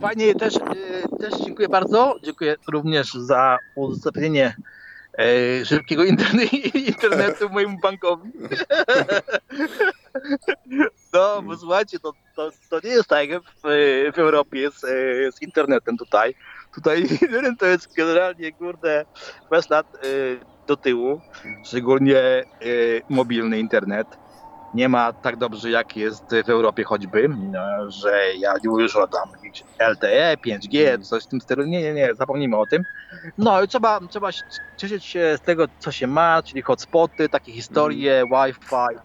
[0.00, 2.16] Fajnie, też, e, też dziękuję bardzo.
[2.22, 4.56] Dziękuję również za udostępnienie
[5.18, 8.32] e, szybkiego interne- internetu mojemu bankowi.
[11.12, 13.60] No, bo słuchajcie, to, to, to nie jest tak jak w,
[14.14, 16.34] w Europie z, e, z internetem tutaj.
[16.74, 19.04] Tutaj internet to jest generalnie, kurde,
[19.50, 19.86] bez lat
[20.66, 21.20] do tyłu,
[21.64, 22.44] szczególnie
[23.08, 24.06] mobilny internet.
[24.74, 27.28] Nie ma tak dobrze jak jest w Europie choćby,
[27.88, 29.28] że ja nie mówię już o tam
[29.90, 31.64] LTE, 5G, coś w tym stylu.
[31.64, 32.82] Nie, nie, nie, zapomnijmy o tym.
[33.38, 34.30] No i trzeba, trzeba
[34.76, 38.98] cieszyć się z tego, co się ma, czyli hotspoty, takie historie, Wi-Fi,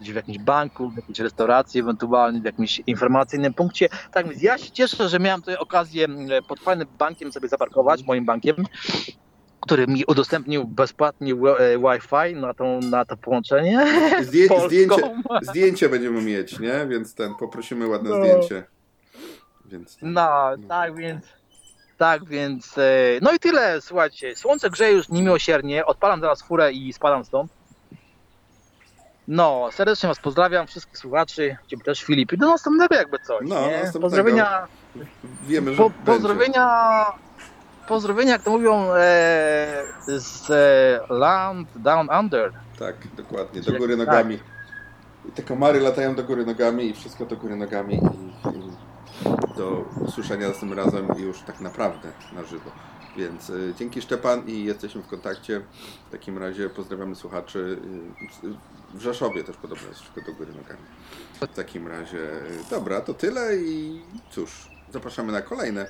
[0.00, 3.88] gdzieś w jakimś banku, w jakiejś restauracji, ewentualnie w jakimś informacyjnym punkcie.
[4.12, 8.02] Tak więc ja się cieszę, że miałem tutaj okazję m, pod fajnym bankiem sobie zaparkować,
[8.02, 8.56] moim bankiem,
[9.64, 13.86] który mi udostępnił bezpłatnie e, Wi-Fi na, tą, na to połączenie.
[14.22, 16.86] Zdję, zdjęcie, zdjęcie będziemy mieć, nie?
[16.88, 18.16] Więc ten, poprosimy ładne No.
[18.16, 18.64] zdjęcie.
[19.64, 21.24] Więc No, tak więc.
[21.98, 22.78] Tak więc.
[22.78, 22.82] e,
[23.22, 24.36] No i tyle, słuchajcie.
[24.36, 25.86] Słońce grzeje już niemiłosiernie.
[25.86, 27.52] Odpalam zaraz furę i spadam stąd.
[29.28, 32.32] No, serdecznie Was pozdrawiam, wszystkich słuchaczy, ciebie też Filip.
[32.32, 33.48] I do następnego jakby coś.
[33.48, 33.70] No, nie?
[33.72, 34.00] następnego.
[34.00, 34.66] Pozdrowienia.
[35.46, 36.28] wiemy, że Po, będzie.
[37.88, 38.32] Pozdrowienia.
[38.32, 42.52] Jak to mówią, e, z e, Land Down Under.
[42.78, 44.06] Tak, dokładnie, do góry tak.
[44.06, 44.38] nogami.
[45.28, 49.84] I te komary latają do góry nogami i wszystko do góry nogami i, i do
[50.00, 52.70] usłyszenia następnym razem już tak naprawdę na żywo.
[53.16, 55.60] Więc y, dzięki Szczepan i jesteśmy w kontakcie.
[56.08, 57.78] W takim razie pozdrawiamy słuchaczy.
[58.44, 60.80] Y, w Rzeszowie też podobno jest wszystko do góry nogami.
[61.40, 65.86] W takim razie, y, dobra, to tyle i cóż, zapraszamy na kolejne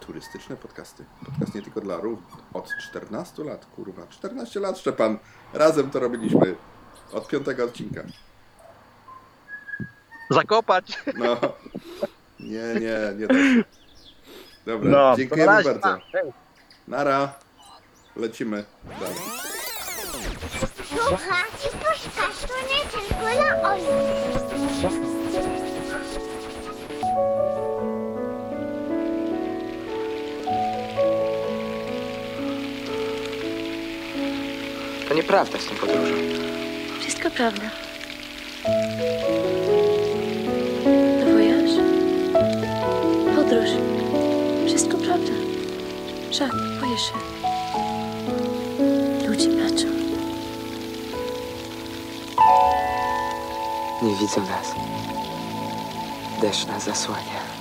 [0.00, 1.04] turystyczne podcasty.
[1.26, 2.18] Podcast nie tylko dla rów.
[2.52, 4.06] Od 14 lat, kurwa.
[4.06, 5.18] 14 lat, Szczepan.
[5.52, 6.54] Razem to robiliśmy.
[7.12, 8.02] Od piątego odcinka.
[10.30, 10.98] Zakopać.
[11.16, 11.36] No.
[12.40, 13.64] Nie, nie, nie da się.
[14.66, 15.74] Dobra, No, dziękujemy na razie.
[15.74, 16.04] bardzo.
[16.12, 16.32] Hej.
[16.88, 17.32] Nara.
[18.16, 18.64] Lecimy
[19.00, 19.16] dalej.
[20.88, 21.68] Słuchajcie,
[22.48, 24.38] to nie tylko dla orłów.
[35.18, 36.14] Nieprawda z tą podróżą.
[37.00, 37.70] Wszystko prawda.
[41.20, 41.70] To wojaż?
[43.36, 43.70] Podróż.
[44.66, 45.32] Wszystko prawda.
[46.30, 47.14] Żart, boję się.
[49.28, 49.88] Ludzie patrzą.
[54.02, 54.74] Nie widzą nas.
[56.40, 57.57] Deszcz nas zasłania.